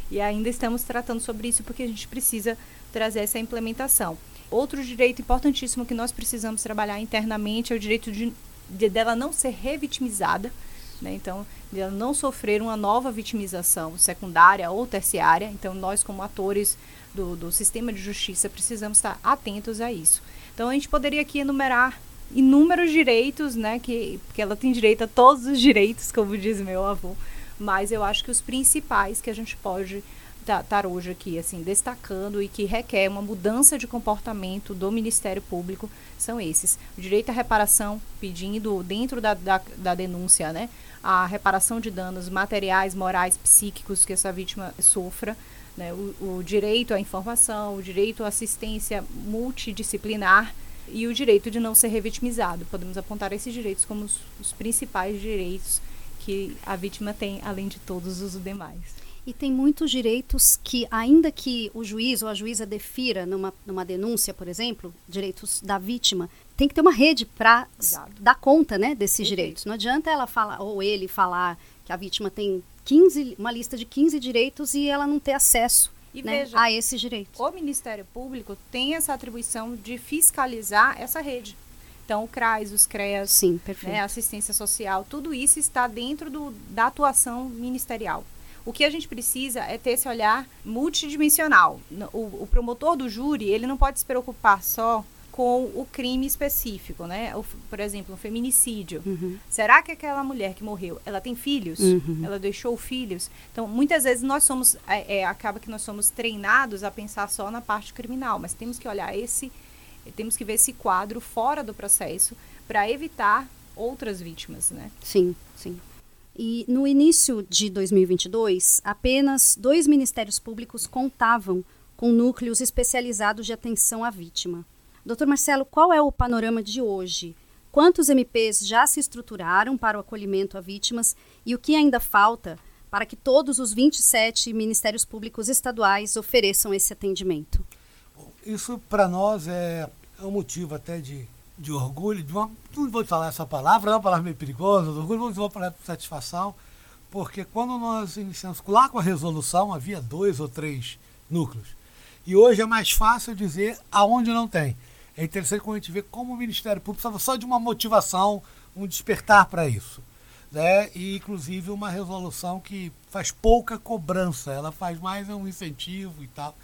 E 0.10 0.20
ainda 0.20 0.50
estamos 0.50 0.84
tratando 0.84 1.22
sobre 1.22 1.48
isso 1.48 1.64
porque 1.64 1.84
a 1.84 1.88
gente 1.88 2.08
precisa 2.08 2.58
trazer 2.92 3.20
essa 3.20 3.40
implementação. 3.40 4.18
Outro 4.50 4.84
direito 4.84 5.22
importantíssimo 5.22 5.86
que 5.86 5.94
nós 5.94 6.12
precisamos 6.12 6.64
trabalhar 6.64 7.00
internamente 7.00 7.74
é 7.74 7.76
o 7.76 7.80
direito 7.80 8.12
de, 8.12 8.34
de 8.70 8.90
dela 8.90 9.16
não 9.16 9.34
ser 9.34 9.50
revitimizada, 9.50 10.52
né? 11.02 11.14
Então, 11.14 11.46
de 11.72 11.80
ela 11.80 11.92
não 11.92 12.14
sofrer 12.14 12.62
uma 12.62 12.78
nova 12.78 13.12
vitimização 13.12 13.98
secundária 13.98 14.70
ou 14.70 14.88
terciária. 14.88 15.46
Então, 15.46 15.74
nós, 15.74 16.04
como 16.04 16.22
atores 16.22 16.78
do, 17.14 17.36
do 17.36 17.52
sistema 17.52 17.92
de 17.92 18.02
justiça, 18.02 18.50
precisamos 18.50 18.98
estar 18.98 19.20
atentos 19.24 19.82
a 19.82 19.92
isso. 19.92 20.22
Então, 20.54 20.70
a 20.70 20.74
gente 20.74 20.90
poderia 20.90 21.22
aqui 21.22 21.40
enumerar 21.40 22.00
inúmeros 22.32 22.92
direitos, 22.92 23.56
né? 23.56 23.80
Que, 23.80 24.20
porque 24.28 24.42
ela 24.42 24.56
tem 24.56 24.72
direito 24.72 25.04
a 25.04 25.08
todos 25.08 25.46
os 25.46 25.60
direitos, 25.60 26.12
como 26.12 26.38
diz 26.38 26.60
meu 26.62 26.86
avô. 26.86 27.16
Mas 27.60 27.92
eu 27.92 28.04
acho 28.04 28.24
que 28.24 28.32
os 28.32 28.42
principais 28.42 29.22
que 29.22 29.30
a 29.30 29.36
gente 29.36 29.56
pode 29.58 30.04
estar 30.56 30.86
hoje 30.86 31.12
aqui, 31.12 31.38
assim, 31.38 31.62
destacando 31.62 32.42
e 32.42 32.48
que 32.48 32.64
requer 32.64 33.10
uma 33.10 33.22
mudança 33.22 33.78
de 33.78 33.86
comportamento 33.86 34.74
do 34.74 34.92
Ministério 34.92 35.42
Público 35.42 35.90
são 36.18 36.40
esses. 36.40 36.80
O 36.98 37.02
direito 37.02 37.30
à 37.30 37.34
reparação, 37.34 38.02
pedindo 38.22 38.82
dentro 38.84 39.20
da, 39.20 39.34
da, 39.34 39.62
da 39.78 39.94
denúncia, 39.94 40.54
né, 40.54 40.70
a 41.08 41.26
reparação 41.26 41.80
de 41.80 41.90
danos 41.90 42.28
materiais, 42.28 42.94
morais, 42.94 43.38
psíquicos 43.38 44.06
que 44.06 44.12
essa 44.12 44.30
vítima 44.30 44.74
sofra, 44.78 45.38
né, 45.78 45.94
o, 45.94 46.14
o 46.20 46.44
direito 46.44 46.94
à 46.94 47.00
informação, 47.00 47.78
o 47.78 47.82
direito 47.82 48.26
à 48.26 48.28
assistência 48.28 49.02
multidisciplinar 49.24 50.54
e 50.90 51.08
o 51.08 51.14
direito 51.14 51.50
de 51.50 51.62
não 51.62 51.74
ser 51.74 51.88
revitimizado. 51.88 52.66
Podemos 52.66 52.98
apontar 52.98 53.32
esses 53.32 53.54
direitos 53.54 53.86
como 53.86 54.04
os, 54.04 54.20
os 54.38 54.52
principais 54.52 55.22
direitos 55.22 55.82
que 56.20 56.58
a 56.66 56.76
vítima 56.76 57.14
tem, 57.14 57.40
além 57.42 57.70
de 57.70 57.80
todos 57.80 58.22
os 58.22 58.34
demais. 58.44 59.07
E 59.28 59.34
tem 59.34 59.52
muitos 59.52 59.92
direitos 59.92 60.58
que, 60.64 60.88
ainda 60.90 61.30
que 61.30 61.70
o 61.74 61.84
juiz 61.84 62.22
ou 62.22 62.30
a 62.30 62.34
juíza 62.34 62.66
defira 62.66 63.26
numa, 63.26 63.54
numa 63.66 63.84
denúncia, 63.84 64.34
por 64.34 64.48
exemplo, 64.48 64.94
direitos 65.06 65.62
da 65.62 65.78
vítima, 65.78 66.30
tem 66.56 66.66
que 66.66 66.74
ter 66.74 66.80
uma 66.80 66.94
rede 66.94 67.26
para 67.26 67.68
dar 68.22 68.36
conta 68.36 68.78
né, 68.78 68.96
desses 68.96 69.18
Perfeito. 69.18 69.36
direitos. 69.36 69.66
Não 69.66 69.74
adianta 69.74 70.10
ela 70.10 70.28
falar, 70.28 70.62
ou 70.62 70.82
ele 70.82 71.10
falar 71.10 71.60
que 71.84 71.92
a 71.92 71.98
vítima 71.98 72.32
tem 72.32 72.64
15, 72.86 73.36
uma 73.38 73.52
lista 73.52 73.76
de 73.76 73.84
15 73.84 74.18
direitos 74.18 74.74
e 74.74 74.88
ela 74.88 75.06
não 75.06 75.20
ter 75.20 75.34
acesso 75.34 75.92
né, 76.14 76.46
veja, 76.46 76.58
a 76.58 76.72
esses 76.72 77.02
direitos. 77.02 77.38
O 77.38 77.52
Ministério 77.52 78.06
Público 78.14 78.58
tem 78.72 78.96
essa 78.96 79.14
atribuição 79.14 79.76
de 79.76 79.98
fiscalizar 79.98 80.96
essa 81.02 81.20
rede. 81.20 81.58
Então, 82.06 82.24
o 82.24 82.30
CRAS, 82.30 82.72
os 82.72 82.86
CREAS, 82.86 83.30
Sim, 83.30 83.60
né, 83.84 84.00
assistência 84.00 84.54
social, 84.54 85.06
tudo 85.10 85.34
isso 85.34 85.60
está 85.60 85.86
dentro 85.86 86.30
do, 86.30 86.52
da 86.70 86.86
atuação 86.86 87.50
ministerial. 87.50 88.24
O 88.68 88.74
que 88.74 88.84
a 88.84 88.90
gente 88.90 89.08
precisa 89.08 89.62
é 89.62 89.78
ter 89.78 89.92
esse 89.92 90.10
olhar 90.10 90.46
multidimensional. 90.66 91.80
O, 92.12 92.44
o 92.44 92.48
promotor 92.52 92.98
do 92.98 93.08
júri, 93.08 93.46
ele 93.46 93.66
não 93.66 93.78
pode 93.78 93.98
se 93.98 94.06
preocupar 94.06 94.62
só 94.62 95.06
com 95.32 95.64
o 95.74 95.88
crime 95.90 96.28
específico, 96.28 97.06
né? 97.06 97.34
O, 97.34 97.46
por 97.70 97.80
exemplo, 97.80 98.14
um 98.14 98.18
feminicídio. 98.18 99.02
Uhum. 99.06 99.38
Será 99.50 99.82
que 99.82 99.90
aquela 99.90 100.22
mulher 100.22 100.54
que 100.54 100.66
morreu, 100.66 101.00
ela 101.06 101.22
tem 101.22 101.34
filhos? 101.34 101.80
Uhum. 101.80 102.20
Ela 102.26 102.38
deixou 102.38 102.76
filhos? 102.76 103.32
Então, 103.54 103.70
muitas 103.70 104.04
vezes 104.04 104.22
nós 104.22 104.44
somos, 104.44 104.76
é, 104.86 105.20
é, 105.20 105.26
acaba 105.26 105.62
que 105.62 105.70
nós 105.70 105.82
somos 105.82 106.10
treinados 106.10 106.84
a 106.84 106.92
pensar 106.92 107.30
só 107.30 107.50
na 107.50 107.62
parte 107.62 107.94
criminal, 107.94 108.38
mas 108.38 108.52
temos 108.52 108.78
que 108.78 108.86
olhar 108.86 109.18
esse, 109.18 109.50
temos 110.14 110.36
que 110.36 110.44
ver 110.44 110.56
esse 110.56 110.74
quadro 110.74 111.22
fora 111.22 111.64
do 111.64 111.74
processo 111.74 112.36
para 112.68 112.90
evitar 112.92 113.48
outras 113.78 114.20
vítimas, 114.20 114.72
né? 114.72 114.92
Sim, 115.02 115.34
sim. 115.56 115.80
E 116.38 116.66
no 116.68 116.86
início 116.86 117.46
de 117.50 117.70
2022, 117.70 118.80
apenas 118.84 119.58
dois 119.60 119.88
ministérios 119.88 120.38
públicos 120.38 120.86
contavam 120.86 121.66
com 121.96 122.12
núcleos 122.12 122.62
especializados 122.62 123.46
de 123.46 123.54
atenção 123.54 124.04
à 124.04 124.12
vítima. 124.12 124.64
Doutor 125.04 125.26
Marcelo, 125.26 125.66
qual 125.66 125.92
é 125.92 126.00
o 126.00 126.12
panorama 126.12 126.62
de 126.62 126.80
hoje? 126.80 127.36
Quantos 127.72 128.08
MPs 128.08 128.68
já 128.68 128.86
se 128.86 129.00
estruturaram 129.00 129.76
para 129.78 129.98
o 129.98 130.02
acolhimento 130.02 130.58
a 130.58 130.62
vítimas 130.62 131.16
e 131.46 131.56
o 131.56 131.60
que 131.60 131.76
ainda 131.76 132.00
falta 132.00 132.60
para 132.90 133.06
que 133.06 133.16
todos 133.16 133.60
os 133.60 133.74
27 133.74 134.54
ministérios 134.54 135.06
públicos 135.06 135.50
estaduais 135.50 136.16
ofereçam 136.16 136.74
esse 136.74 136.94
atendimento? 136.94 137.66
Isso, 138.46 138.80
para 138.90 139.08
nós, 139.08 139.48
é, 139.48 139.90
é, 140.20 140.24
um 140.24 140.32
motivo 140.32 140.76
até 140.76 141.00
de, 141.00 141.28
de 141.58 141.72
orgulho, 141.72 142.24
de 142.24 142.32
uma, 142.32 142.52
não 142.76 142.90
vou 142.90 143.04
falar 143.04 143.28
essa 143.28 143.46
palavra, 143.46 143.92
é 143.92 143.94
uma 143.96 144.02
palavra 144.02 144.24
meio 144.24 144.36
perigosa, 144.36 144.92
de 144.92 144.98
orgulho, 144.98 145.32
vamos 145.34 145.54
falar 145.54 145.70
de 145.70 145.84
satisfação, 145.84 146.54
porque 147.10 147.44
quando 147.44 147.78
nós 147.78 148.18
iniciamos 148.18 148.62
lá 148.68 148.88
com 148.88 149.00
a 149.00 149.02
resolução, 149.02 149.74
havia 149.74 150.02
dois 150.02 150.40
ou 150.40 150.48
três 150.48 151.00
núcleos. 151.30 151.68
E 152.26 152.36
hoje 152.36 152.62
é 152.62 152.66
mais 152.66 152.92
fácil 152.92 153.34
dizer 153.34 153.80
aonde 153.92 154.32
não 154.32 154.48
tem. 154.48 154.76
É 155.16 155.24
interessante 155.24 155.62
quando 155.62 155.78
a 155.78 155.80
gente 155.80 155.92
vê 155.92 156.02
como 156.02 156.34
o 156.34 156.38
Ministério 156.38 156.82
Público 156.82 157.00
estava 157.00 157.18
só 157.18 157.36
de 157.36 157.46
uma 157.46 157.60
motivação, 157.60 158.44
um 158.76 158.86
despertar 158.86 159.48
para 159.48 159.68
isso. 159.68 160.04
Né? 160.52 160.92
E, 160.94 161.16
inclusive, 161.16 161.72
uma 161.72 161.90
resolução 161.90 162.60
que 162.60 162.92
faz 163.10 163.32
pouca 163.32 163.80
cobrança, 163.80 164.52
ela 164.52 164.72
faz 164.72 165.00
mais 165.00 165.28
um 165.30 165.48
incentivo 165.48 166.24
e 166.24 166.28
tal. 166.28 166.56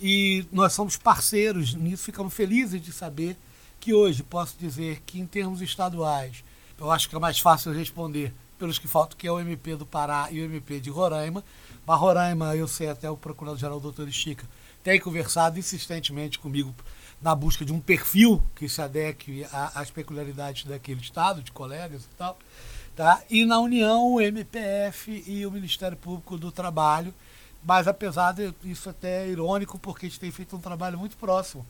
E 0.00 0.44
nós 0.50 0.72
somos 0.72 0.96
parceiros 0.96 1.74
nisso, 1.74 2.02
ficamos 2.02 2.34
felizes 2.34 2.82
de 2.82 2.92
saber 2.92 3.36
que 3.82 3.92
hoje 3.92 4.22
posso 4.22 4.56
dizer 4.56 5.02
que, 5.04 5.18
em 5.18 5.26
termos 5.26 5.60
estaduais, 5.60 6.44
eu 6.78 6.88
acho 6.88 7.08
que 7.08 7.16
é 7.16 7.18
mais 7.18 7.40
fácil 7.40 7.72
responder 7.72 8.32
pelos 8.56 8.78
que 8.78 8.86
faltam, 8.86 9.18
que 9.18 9.26
é 9.26 9.32
o 9.32 9.40
MP 9.40 9.74
do 9.74 9.84
Pará 9.84 10.28
e 10.30 10.40
o 10.40 10.44
MP 10.44 10.78
de 10.78 10.88
Roraima. 10.88 11.42
Mas 11.84 11.98
Roraima, 11.98 12.54
eu 12.54 12.68
sei 12.68 12.88
até 12.88 13.10
o 13.10 13.16
Procurador-Geral, 13.16 13.80
doutor 13.80 14.06
Estica, 14.06 14.48
tem 14.84 15.00
conversado 15.00 15.58
insistentemente 15.58 16.38
comigo 16.38 16.72
na 17.20 17.34
busca 17.34 17.64
de 17.64 17.72
um 17.72 17.80
perfil 17.80 18.40
que 18.54 18.68
se 18.68 18.80
adeque 18.80 19.44
às 19.74 19.90
peculiaridades 19.90 20.64
daquele 20.64 21.00
estado, 21.00 21.42
de 21.42 21.50
colegas 21.50 22.04
e 22.04 22.16
tal. 22.16 22.38
Tá? 22.94 23.20
E 23.28 23.44
na 23.44 23.58
União, 23.58 24.12
o 24.12 24.20
MPF 24.20 25.24
e 25.26 25.44
o 25.44 25.50
Ministério 25.50 25.96
Público 25.96 26.38
do 26.38 26.52
Trabalho, 26.52 27.12
mas 27.64 27.88
apesar 27.88 28.32
disso 28.62 28.90
até 28.90 29.24
é 29.24 29.28
irônico, 29.28 29.76
porque 29.76 30.06
a 30.06 30.08
gente 30.08 30.20
tem 30.20 30.30
feito 30.30 30.54
um 30.54 30.60
trabalho 30.60 30.96
muito 30.96 31.16
próximo, 31.16 31.66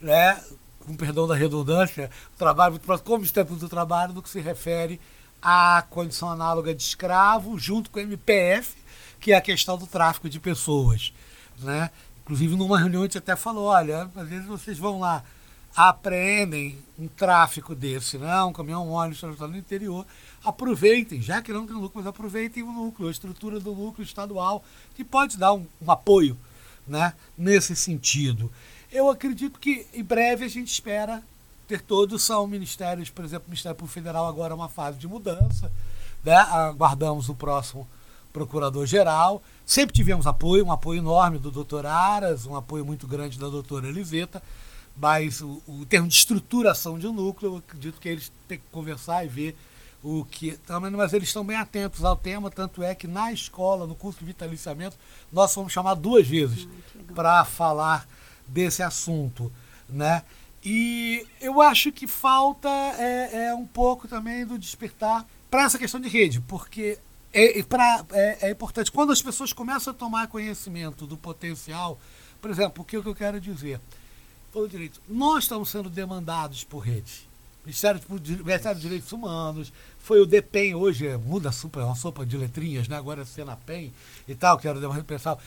né? 0.00 0.42
Com 0.82 0.94
perdão 0.94 1.26
da 1.26 1.34
redundância, 1.34 2.10
um 2.34 2.36
trabalho 2.36 2.72
muito 2.72 2.84
próximo 2.84 3.06
com 3.06 3.14
o 3.14 3.18
Ministério 3.18 3.46
Público 3.48 3.66
do 3.66 3.70
Trabalho 3.70 4.12
no 4.12 4.22
que 4.22 4.28
se 4.28 4.40
refere 4.40 5.00
à 5.40 5.84
condição 5.88 6.30
análoga 6.30 6.74
de 6.74 6.82
escravo, 6.82 7.58
junto 7.58 7.90
com 7.90 7.98
o 7.98 8.02
MPF, 8.02 8.76
que 9.20 9.32
é 9.32 9.36
a 9.36 9.40
questão 9.40 9.76
do 9.76 9.86
tráfico 9.86 10.28
de 10.28 10.38
pessoas. 10.38 11.12
Né? 11.58 11.90
Inclusive, 12.22 12.56
numa 12.56 12.78
reunião 12.78 13.02
a 13.02 13.04
gente 13.06 13.18
até 13.18 13.34
falou, 13.34 13.64
olha, 13.64 14.10
às 14.14 14.28
vezes 14.28 14.46
vocês 14.46 14.78
vão 14.78 15.00
lá, 15.00 15.24
apreendem 15.74 16.78
um 16.98 17.08
tráfico 17.08 17.74
desse, 17.74 18.18
né? 18.18 18.42
um 18.42 18.52
caminhão, 18.52 18.86
um 18.86 18.92
ônibus, 18.92 19.22
no 19.22 19.56
interior, 19.56 20.06
aproveitem, 20.44 21.20
já 21.20 21.40
que 21.40 21.52
não 21.52 21.66
tem 21.66 21.74
lucro, 21.74 21.92
mas 21.96 22.06
aproveitem 22.06 22.62
o 22.62 22.72
núcleo, 22.72 23.08
a 23.08 23.12
estrutura 23.12 23.58
do 23.58 23.74
núcleo 23.74 24.04
estadual, 24.04 24.64
que 24.94 25.02
pode 25.02 25.38
dar 25.38 25.52
um, 25.52 25.66
um 25.80 25.90
apoio 25.90 26.36
né, 26.86 27.14
nesse 27.36 27.74
sentido. 27.74 28.50
Eu 28.92 29.08
acredito 29.08 29.58
que 29.58 29.86
em 29.94 30.04
breve 30.04 30.44
a 30.44 30.48
gente 30.48 30.70
espera 30.70 31.22
ter 31.66 31.80
todos, 31.80 32.22
são 32.22 32.46
ministérios, 32.46 33.08
por 33.08 33.24
exemplo, 33.24 33.46
o 33.46 33.50
Ministério 33.50 33.74
Público 33.74 33.94
Federal 33.94 34.26
agora 34.26 34.52
é 34.52 34.54
uma 34.54 34.68
fase 34.68 34.98
de 34.98 35.08
mudança, 35.08 35.72
né? 36.22 36.36
aguardamos 36.36 37.30
o 37.30 37.34
próximo 37.34 37.88
procurador-geral. 38.34 39.42
Sempre 39.64 39.94
tivemos 39.94 40.26
apoio, 40.26 40.66
um 40.66 40.70
apoio 40.70 40.98
enorme 40.98 41.38
do 41.38 41.50
doutor 41.50 41.86
Aras, 41.86 42.44
um 42.44 42.54
apoio 42.54 42.84
muito 42.84 43.06
grande 43.06 43.38
da 43.38 43.48
doutora 43.48 43.88
Eliseta, 43.88 44.42
mas 44.94 45.40
o, 45.40 45.62
o 45.66 45.86
termo 45.86 46.06
de 46.06 46.14
estruturação 46.14 46.98
de 46.98 47.06
um 47.06 47.14
núcleo, 47.14 47.54
eu 47.54 47.56
acredito 47.58 47.98
que 47.98 48.10
eles 48.10 48.30
têm 48.46 48.58
que 48.58 48.64
conversar 48.70 49.24
e 49.24 49.28
ver 49.28 49.56
o 50.02 50.22
que. 50.26 50.58
Mas 50.94 51.14
eles 51.14 51.28
estão 51.28 51.44
bem 51.44 51.56
atentos 51.56 52.04
ao 52.04 52.16
tema, 52.16 52.50
tanto 52.50 52.82
é 52.82 52.94
que 52.94 53.06
na 53.06 53.32
escola, 53.32 53.86
no 53.86 53.94
curso 53.94 54.18
de 54.18 54.26
vitaliciamento, 54.26 54.98
nós 55.32 55.54
fomos 55.54 55.72
chamados 55.72 56.02
duas 56.02 56.26
vezes 56.26 56.68
ah, 56.68 57.12
para 57.14 57.44
falar 57.46 58.06
desse 58.52 58.82
assunto. 58.82 59.52
Né? 59.88 60.22
E 60.64 61.26
eu 61.40 61.60
acho 61.60 61.90
que 61.90 62.06
falta 62.06 62.68
é, 62.68 63.46
é 63.48 63.54
um 63.54 63.66
pouco 63.66 64.06
também 64.06 64.46
do 64.46 64.58
despertar 64.58 65.26
para 65.50 65.64
essa 65.64 65.78
questão 65.78 66.00
de 66.00 66.08
rede, 66.08 66.40
porque 66.40 66.98
é, 67.32 67.62
pra, 67.62 68.04
é, 68.12 68.48
é, 68.48 68.50
importante. 68.50 68.92
Quando 68.92 69.12
as 69.12 69.22
pessoas 69.22 69.52
começam 69.52 69.92
a 69.92 69.96
tomar 69.96 70.28
conhecimento 70.28 71.06
do 71.06 71.16
potencial, 71.16 71.98
por 72.40 72.50
exemplo, 72.50 72.82
o 72.82 72.84
que, 72.84 72.96
eu 72.96 73.14
quero 73.14 73.40
dizer? 73.40 73.80
Pelo 74.52 74.68
direito, 74.68 75.00
nós 75.08 75.44
estamos 75.44 75.70
sendo 75.70 75.88
demandados 75.88 76.62
por 76.62 76.80
redes. 76.80 77.26
Ministério, 77.64 78.00
Ministério 78.10 78.80
Direitos 78.80 79.12
Humanos, 79.12 79.72
foi 79.98 80.20
o 80.20 80.26
DEPEN, 80.26 80.74
hoje 80.74 81.06
é, 81.06 81.16
muda 81.16 81.52
super, 81.52 81.80
é 81.80 81.84
uma 81.84 81.94
sopa 81.94 82.26
de 82.26 82.36
letrinhas, 82.36 82.88
né? 82.88 82.96
agora 82.96 83.22
é 83.22 83.24
Senapen 83.24 83.92
e 84.26 84.34
tal, 84.34 84.58
que 84.58 84.66
era 84.66 84.76
o 84.78 85.04
pessoal, 85.04 85.40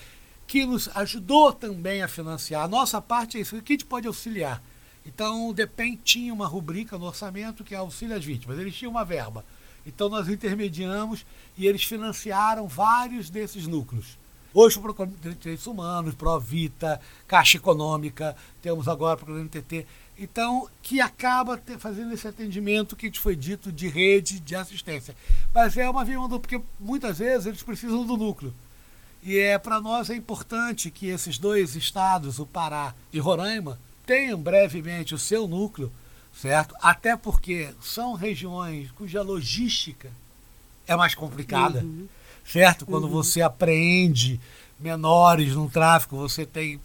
que 0.48 0.66
nos 0.66 0.90
ajudou 0.96 1.52
também 1.52 2.02
a 2.02 2.08
financiar. 2.08 2.64
A 2.64 2.68
nossa 2.68 3.02
parte 3.02 3.38
é 3.38 3.42
isso, 3.42 3.58
o 3.58 3.62
que 3.62 3.74
a 3.74 3.76
gente 3.76 3.86
pode 3.86 4.08
auxiliar. 4.08 4.62
Então, 5.06 5.50
o 5.50 5.54
DEPEN 5.54 6.00
tinha 6.04 6.34
uma 6.34 6.48
rubrica 6.48 6.98
no 6.98 7.06
orçamento 7.06 7.64
que 7.64 7.76
é 7.76 7.78
auxílio 7.78 8.16
às 8.16 8.26
vítimas, 8.26 8.58
eles 8.60 8.76
tinham 8.76 8.92
uma 8.92 9.06
verba. 9.06 9.46
Então 9.86 10.10
nós 10.10 10.28
intermediamos 10.28 11.26
e 11.58 11.68
eles 11.68 11.84
financiaram 11.84 12.68
vários 12.68 13.30
desses 13.30 13.68
núcleos. 13.68 14.18
Hoje 14.54 14.80
o 14.80 14.82
Procura 14.82 15.10
de 15.22 15.36
Direitos 15.36 15.68
Humanos, 15.68 16.16
Provita, 16.16 17.00
Caixa 17.28 17.58
Econômica, 17.58 18.36
temos 18.62 18.88
agora 18.88 19.16
o 19.16 19.18
Procura 19.18 19.44
NTT. 19.44 19.86
Então, 20.18 20.70
que 20.82 21.02
acaba 21.02 21.62
fazendo 21.78 22.14
esse 22.14 22.26
atendimento 22.26 22.96
que 22.96 23.12
foi 23.20 23.36
dito 23.36 23.70
de 23.70 23.90
rede 23.90 24.40
de 24.40 24.56
assistência. 24.56 25.14
Mas 25.54 25.76
é 25.76 25.90
uma 25.90 26.06
via 26.06 26.18
porque 26.30 26.62
muitas 26.80 27.20
vezes 27.20 27.46
eles 27.46 27.62
precisam 27.62 28.06
do 28.06 28.16
núcleo. 28.16 28.54
E 29.26 29.38
é 29.40 29.58
para 29.58 29.82
nós 29.82 30.10
é 30.10 30.16
importante 30.16 30.90
que 30.90 31.08
esses 31.08 31.38
dois 31.38 31.76
estados, 31.76 32.40
o 32.40 32.46
Pará 32.46 32.94
e 33.12 33.20
Roraima, 33.20 33.78
tenham 34.06 34.40
brevemente 34.40 35.14
o 35.14 35.20
seu 35.20 35.48
núcleo 35.48 35.92
certo? 36.36 36.76
Até 36.82 37.16
porque 37.16 37.74
são 37.82 38.14
regiões 38.14 38.92
cuja 38.92 39.22
logística 39.22 40.12
é 40.86 40.96
mais 40.96 41.16
complicada, 41.16 41.80
uhum. 41.80 42.08
certo? 42.46 42.86
Quando 42.86 43.06
uhum. 43.06 43.12
você 43.12 43.42
apreende 43.42 44.40
menores 44.78 45.56
no 45.56 45.70
tráfico, 45.70 46.18
você 46.18 46.46
tem 46.46 46.80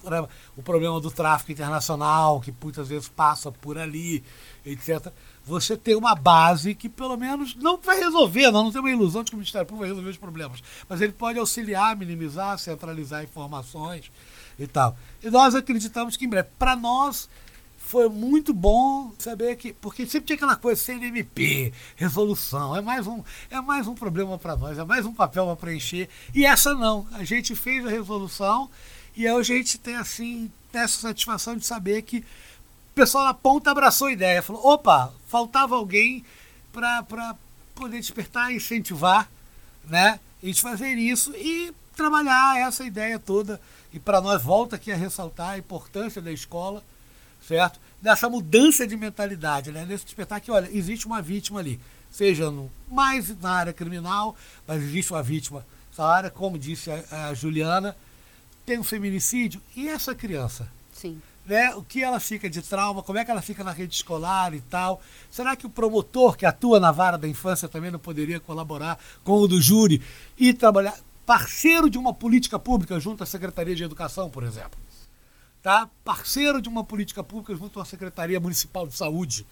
o 0.57 0.63
problema 0.63 1.01
do 1.01 1.11
tráfico 1.11 1.51
internacional, 1.51 2.41
que 2.41 2.55
muitas 2.63 2.89
vezes 2.89 3.09
passa 3.09 3.51
por 3.51 3.77
ali, 3.77 4.23
etc. 4.65 5.09
Você 5.51 5.77
tem 5.77 5.97
uma 5.97 6.15
base 6.15 6.77
que 6.77 6.89
pelo 6.89 7.17
menos 7.17 7.57
não 7.57 7.77
vai 7.77 7.99
resolver, 7.99 8.53
não, 8.53 8.65
não 8.65 8.71
tem 8.73 8.81
uma 8.81 8.91
ilusão 8.91 9.25
de 9.25 9.33
que 9.33 9.37
o 9.37 9.39
Ministério 9.39 9.67
Público 9.67 9.81
vai 9.81 9.89
resolver 9.89 10.11
os 10.11 10.17
problemas, 10.17 10.63
mas 10.89 11.01
ele 11.01 11.13
pode 11.13 11.41
auxiliar, 11.41 11.97
minimizar, 11.97 12.57
centralizar 12.57 13.25
informações 13.25 14.13
e 14.57 14.67
tal. 14.69 14.97
E 15.21 15.29
nós 15.29 15.57
acreditamos 15.57 16.17
que 16.17 16.25
em 16.25 16.29
breve, 16.29 16.49
para 16.57 16.77
nós, 16.77 17.29
foi 17.77 18.09
muito 18.09 18.55
bom 18.55 19.13
saber 19.19 19.57
que. 19.57 19.73
Porque 19.73 20.07
sempre 20.07 20.29
tinha 20.29 20.37
aquela 20.37 20.55
coisa, 20.55 20.81
CNMP, 20.81 21.73
resolução, 21.97 22.77
é 22.77 22.81
mais 22.81 23.09
um, 23.09 23.21
é 23.51 23.61
mais 23.61 23.89
um 23.89 23.95
problema 23.95 24.39
para 24.39 24.55
nós, 24.57 24.79
é 24.79 24.85
mais 24.85 25.05
um 25.05 25.13
papel 25.13 25.47
para 25.47 25.57
preencher. 25.57 26.09
E 26.33 26.47
essa 26.47 26.75
não. 26.75 27.09
A 27.11 27.25
gente 27.25 27.57
fez 27.57 27.85
a 27.85 27.91
resolução 27.91 28.71
e 29.17 29.29
hoje 29.29 29.53
a 29.53 29.57
gente 29.57 29.79
tem 29.79 29.97
assim, 29.97 30.49
essa 30.73 31.01
satisfação 31.01 31.57
de 31.57 31.67
saber 31.67 32.03
que 32.03 32.25
o 32.91 32.95
pessoal 32.95 33.25
na 33.25 33.35
ponta 33.35 33.71
abraçou 33.71 34.09
a 34.09 34.13
ideia, 34.13 34.43
falou, 34.43 34.67
opa, 34.67 35.13
faltava 35.27 35.77
alguém 35.77 36.25
para 36.73 37.37
poder 37.75 37.99
despertar 37.99 38.53
incentivar, 38.53 39.31
né? 39.85 40.21
A 40.43 40.47
gente 40.47 40.61
fazer 40.61 40.95
isso 40.95 41.33
e 41.37 41.73
trabalhar 41.97 42.59
essa 42.59 42.85
ideia 42.85 43.19
toda 43.19 43.61
E 43.93 43.99
para 43.99 44.21
nós 44.21 44.43
volta 44.43 44.77
aqui 44.77 44.91
a 44.91 44.97
ressaltar 44.97 45.51
a 45.51 45.59
importância 45.59 46.23
da 46.23 46.33
escola, 46.33 46.83
certo? 47.47 47.81
Dessa 48.01 48.29
mudança 48.29 48.87
de 48.87 48.97
mentalidade, 48.97 49.71
né? 49.73 49.85
Nesse 49.85 50.05
despertar 50.05 50.41
que, 50.41 50.51
olha, 50.51 50.69
existe 50.73 51.07
uma 51.07 51.21
vítima 51.21 51.61
ali, 51.61 51.81
seja 52.11 52.51
no, 52.51 52.71
mais 52.89 53.37
na 53.41 53.51
área 53.51 53.73
criminal, 53.73 54.37
mas 54.67 54.83
existe 54.83 55.13
uma 55.13 55.23
vítima 55.23 55.65
nessa 56.01 56.05
área, 56.05 56.31
como 56.31 56.59
disse 56.59 56.91
a, 56.91 57.29
a 57.29 57.35
Juliana, 57.35 57.97
tem 58.65 58.79
um 58.79 58.85
feminicídio. 58.85 59.61
E 59.77 59.89
essa 59.89 60.15
criança? 60.15 60.69
Sim. 60.93 61.21
Né? 61.51 61.75
O 61.75 61.83
que 61.83 62.01
ela 62.01 62.21
fica 62.21 62.49
de 62.49 62.63
trauma, 62.63 63.03
como 63.03 63.19
é 63.19 63.25
que 63.25 63.31
ela 63.33 63.43
fica 63.43 63.65
na 63.65 63.73
rede 63.73 63.93
escolar 63.93 64.55
e 64.55 64.61
tal. 64.61 65.03
Será 65.29 65.57
que 65.57 65.67
o 65.67 65.69
promotor 65.69 66.37
que 66.37 66.47
atua 66.47 66.79
na 66.79 66.93
vara 66.93 67.19
da 67.19 67.27
infância 67.27 67.69
também 67.69 67.91
não 67.91 67.99
poderia 67.99 68.39
colaborar 68.39 68.97
com 69.25 69.33
o 69.33 69.49
do 69.49 69.61
júri 69.61 70.01
e 70.39 70.55
trabalhar? 70.55 70.97
parceiro 71.27 71.91
de 71.91 71.99
uma 71.99 72.13
política 72.15 72.59
pública 72.59 72.99
junto 72.99 73.23
à 73.23 73.27
Secretaria 73.27 73.75
de 73.75 73.83
Educação, 73.83 74.31
por 74.31 74.45
exemplo. 74.45 74.79
Tá? 75.61 75.89
Parceiro 76.05 76.63
de 76.63 76.69
uma 76.69 76.85
política 76.85 77.23
pública 77.23 77.55
junto 77.57 77.81
à 77.81 77.85
Secretaria 77.85 78.39
Municipal 78.39 78.87
de 78.87 78.95
Saúde. 78.95 79.45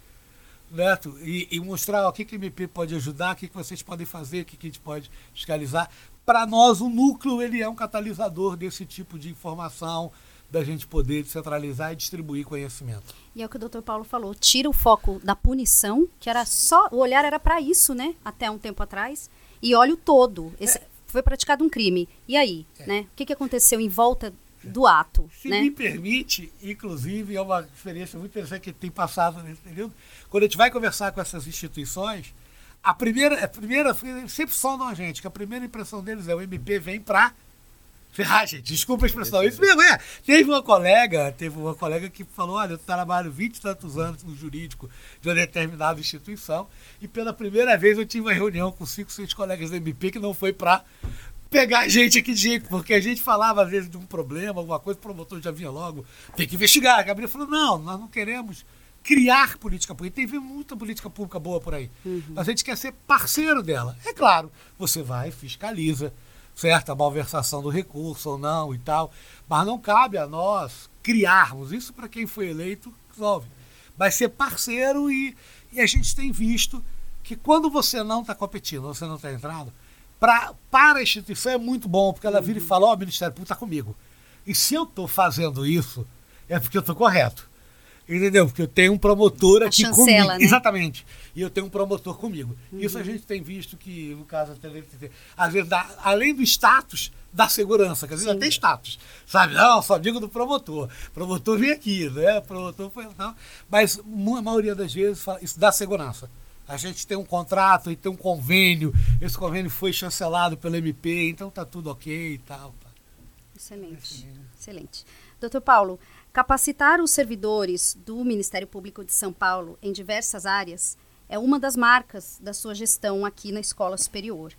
Neto, 0.71 1.17
e, 1.21 1.49
e 1.51 1.61
mostrar 1.61 2.09
o 2.09 2.13
que, 2.13 2.25
que 2.25 2.35
a 2.35 2.39
MP 2.39 2.69
pode 2.69 2.95
ajudar, 2.95 3.35
o 3.35 3.37
que, 3.37 3.49
que 3.49 3.55
vocês 3.55 3.83
podem 3.83 4.07
fazer, 4.07 4.43
o 4.43 4.45
que, 4.45 4.57
que 4.57 4.67
a 4.67 4.71
gente 4.71 4.81
pode 4.81 5.11
fiscalizar. 5.33 5.91
Para 6.25 6.47
nós, 6.47 6.81
o 6.81 6.89
núcleo 6.89 7.41
ele 7.43 7.63
é 7.63 7.69
um 7.69 7.75
catalisador 7.75 8.57
desse 8.57 8.85
tipo 8.85 9.19
de 9.19 9.31
informação, 9.31 10.13
da 10.51 10.65
gente 10.65 10.87
poder 10.87 11.23
descentralizar 11.23 11.93
e 11.93 11.97
distribuir 11.97 12.45
conhecimento. 12.45 13.15
E 13.35 13.43
é 13.43 13.47
o 13.47 13.49
que 13.49 13.57
o 13.57 13.61
doutor 13.61 13.83
Paulo 13.83 14.05
falou, 14.05 14.35
tira 14.35 14.69
o 14.69 14.73
foco 14.73 15.21
da 15.23 15.37
punição, 15.37 16.09
que 16.19 16.31
era 16.31 16.45
só, 16.47 16.89
o 16.91 16.97
olhar 16.97 17.25
era 17.25 17.39
para 17.39 17.61
isso, 17.61 17.95
né, 17.95 18.15
até 18.25 18.51
um 18.51 18.59
tempo 18.59 18.83
atrás, 18.83 19.29
e 19.61 19.75
olha 19.75 19.93
o 19.93 19.97
todo. 19.97 20.53
Esse, 20.59 20.79
é 20.79 20.87
foi 21.09 21.23
praticado 21.23 21.65
um 21.65 21.69
crime. 21.69 22.09
E 22.29 22.37
aí, 22.37 22.67
é. 22.79 22.87
né? 22.87 23.01
O 23.13 23.17
que, 23.17 23.27
que 23.27 23.33
aconteceu 23.33 23.81
em 23.81 23.89
volta 23.89 24.33
do 24.63 24.87
ato? 24.87 25.29
Se 25.41 25.49
né? 25.49 25.63
me 25.63 25.71
permite, 25.71 26.53
inclusive, 26.63 27.35
é 27.35 27.41
uma 27.41 27.63
experiência 27.63 28.19
muito 28.19 28.31
interessante 28.33 28.63
que 28.63 28.73
tem 28.73 28.91
passado 28.91 29.43
nesse 29.43 29.61
período. 29.61 29.93
Quando 30.29 30.45
a 30.45 30.47
gente 30.47 30.59
vai 30.59 30.71
conversar 30.71 31.11
com 31.13 31.21
essas 31.21 31.47
instituições, 31.47 32.35
a 32.83 32.95
primeira, 32.95 33.43
a 33.43 33.49
primeira 33.49 33.97
sempre 34.29 34.55
sondam 34.55 34.87
a 34.87 34.95
gente, 34.95 35.21
que 35.21 35.27
a 35.27 35.31
primeira 35.31 35.65
impressão 35.65 36.03
deles 36.03 36.29
é 36.29 36.35
o 36.35 36.41
MP 36.41 36.79
vem 36.79 37.01
para 37.01 37.33
gente, 38.47 38.63
desculpa 38.63 39.05
a 39.05 39.09
expressão. 39.09 39.43
Isso 39.43 39.61
mesmo, 39.61 39.81
é. 39.83 39.99
Teve 40.25 40.49
uma 40.51 40.63
colega, 40.63 41.33
teve 41.33 41.59
uma 41.59 41.75
colega 41.75 42.09
que 42.09 42.25
falou: 42.25 42.57
olha, 42.57 42.73
eu 42.73 42.79
trabalho 42.79 43.31
20 43.31 43.57
e 43.57 43.61
tantos 43.61 43.99
anos 43.99 44.23
no 44.23 44.35
jurídico 44.35 44.91
de 45.21 45.29
uma 45.29 45.35
determinada 45.35 46.01
instituição, 46.01 46.69
e 47.01 47.07
pela 47.07 47.33
primeira 47.33 47.77
vez 47.77 47.99
eu 47.99 48.07
tive 48.07 48.27
uma 48.27 48.33
reunião 48.33 48.73
com 48.73 48.85
cinco, 48.85 49.13
seis 49.13 49.33
colegas 49.33 49.71
da 49.71 49.77
MP 49.77 50.11
que 50.11 50.19
não 50.19 50.35
foi 50.35 50.53
para 50.53 50.85
pegar 51.51 51.81
a 51.81 51.89
gente 51.89 52.19
aqui 52.19 52.35
de 52.35 52.41
jeito, 52.41 52.69
porque 52.69 52.93
a 52.93 53.01
gente 53.01 53.23
falava 53.23 53.63
às 53.63 53.71
vezes 53.71 53.89
de 53.89 53.97
um 53.97 54.05
problema, 54.05 54.61
alguma 54.61 54.79
coisa, 54.79 54.99
o 54.99 55.03
promotor 55.03 55.41
já 55.41 55.51
vinha 55.51 55.71
logo, 55.71 56.05
tem 56.37 56.47
que 56.47 56.57
investigar. 56.57 56.99
A 56.99 57.03
Gabriela 57.03 57.31
falou: 57.31 57.47
não, 57.47 57.79
nós 57.79 57.99
não 57.99 58.09
queremos 58.09 58.65
criar 59.03 59.57
política 59.59 59.95
pública. 59.95 60.17
Tem 60.17 60.27
muita 60.41 60.77
política 60.77 61.09
pública 61.09 61.39
boa 61.39 61.61
por 61.61 61.75
aí. 61.75 61.91
Uhum. 62.05 62.23
A 62.37 62.43
gente 62.43 62.65
quer 62.65 62.77
ser 62.77 62.93
parceiro 63.07 63.63
dela. 63.63 63.97
É 64.05 64.13
claro, 64.13 64.51
você 64.79 65.03
vai, 65.03 65.31
fiscaliza 65.31 66.13
certa 66.59 66.93
malversação 66.93 67.63
do 67.63 67.69
recurso 67.69 68.31
ou 68.31 68.39
não 68.39 68.75
e 68.75 68.79
tal. 68.79 69.13
Mas 69.49 69.65
não 69.65 69.79
cabe 69.79 70.19
a 70.19 70.27
nós 70.27 70.91
criarmos 71.03 71.73
isso 71.73 71.93
para 71.93 72.09
quem 72.09 72.27
foi 72.27 72.49
eleito 72.49 72.93
resolve. 73.11 73.49
Vai 73.97 74.11
ser 74.11 74.29
parceiro 74.31 75.11
e, 75.11 75.37
e 75.73 75.81
a 75.81 75.87
gente 75.87 76.15
tem 76.17 76.33
visto 76.33 76.85
que 77.23 77.37
quando 77.37 77.71
você 77.71 78.03
não 78.03 78.23
está 78.23 78.35
competindo, 78.35 78.83
você 78.83 79.05
não 79.05 79.17
está 79.17 79.33
entrando, 79.33 79.73
pra, 80.19 80.53
para 80.71 80.99
a 80.99 81.03
instituição 81.03 81.53
é 81.53 81.59
muito 81.59 81.89
bom, 81.89 82.13
porque 82.13 82.27
ela 82.27 82.41
vira 82.41 82.59
e 82.59 82.63
fala, 82.63 82.87
ó, 82.87 82.93
oh, 82.93 82.97
Ministério 82.97 83.33
Público 83.33 83.53
está 83.53 83.57
comigo. 83.57 83.95
E 84.47 84.55
se 84.55 84.75
eu 84.75 84.83
estou 84.83 85.07
fazendo 85.07 85.65
isso, 85.65 86.07
é 86.49 86.59
porque 86.59 86.77
eu 86.77 86.81
estou 86.81 86.97
correto. 86.97 87.49
Entendeu? 88.09 88.47
Porque 88.47 88.63
eu 88.63 88.67
tenho 88.67 88.95
um 88.95 88.99
promotor 88.99 89.63
aqui 89.63 89.83
chancela, 89.83 90.07
comigo. 90.07 90.29
Né? 90.29 90.45
Exatamente. 90.45 91.07
E 91.37 91.43
eu 91.43 91.51
tenho 91.51 91.67
um 91.67 91.71
promotor 91.71 92.17
comigo. 92.17 92.57
Uhum. 92.73 92.81
Isso 92.81 92.97
a 92.97 93.03
gente 93.03 93.25
tem 93.25 93.43
visto 93.43 93.77
que, 93.77 94.15
no 94.15 94.25
caso, 94.25 94.57
às 95.37 95.53
vezes, 95.53 95.69
dá, 95.69 95.87
além 96.03 96.35
do 96.35 96.43
status, 96.43 97.13
da 97.31 97.49
segurança, 97.49 98.09
quer 98.09 98.15
dizer, 98.15 98.31
até 98.31 98.47
status. 98.49 98.99
Sabe? 99.27 99.53
Não, 99.53 99.83
só 99.83 99.99
digo 99.99 100.19
do 100.19 100.29
promotor. 100.29 100.89
Promotor 101.13 101.59
vem 101.59 101.71
aqui, 101.71 102.09
né? 102.09 102.41
Promotor 102.41 102.91
foi. 102.91 103.07
Não. 103.19 103.35
Mas 103.69 103.99
a 103.99 104.43
maioria 104.43 104.75
das 104.75 104.95
vezes 104.95 105.25
isso 105.43 105.61
dá 105.61 105.71
segurança. 105.71 106.31
A 106.67 106.77
gente 106.77 107.07
tem 107.07 107.17
um 107.17 107.25
contrato 107.25 107.91
e 107.91 107.97
tem 107.97 108.11
um 108.11 108.17
convênio. 108.17 108.95
Esse 109.21 109.37
convênio 109.37 109.71
foi 109.71 109.93
chancelado 109.93 110.57
pelo 110.57 110.77
MP, 110.77 111.29
então 111.29 111.51
tá 111.51 111.65
tudo 111.65 111.91
ok 111.91 112.35
e 112.35 112.39
tal. 112.39 112.75
Tá. 112.81 112.89
Excelente. 113.57 114.27
Excelente. 114.59 115.05
Doutor 115.41 115.61
Paulo, 115.61 116.01
Capacitar 116.39 117.01
os 117.01 117.11
servidores 117.11 117.99
do 118.07 118.25
Ministério 118.25 118.69
Público 118.69 119.05
de 119.05 119.13
São 119.13 119.33
Paulo 119.33 119.77
em 119.83 119.93
diversas 119.93 120.47
áreas 120.47 120.97
é 121.29 121.37
uma 121.37 121.59
das 121.59 121.75
marcas 121.75 122.39
da 122.41 122.55
sua 122.55 122.77
gestão 122.77 123.27
aqui 123.27 123.51
na 123.51 123.59
escola 123.59 123.99
superior. 123.99 124.53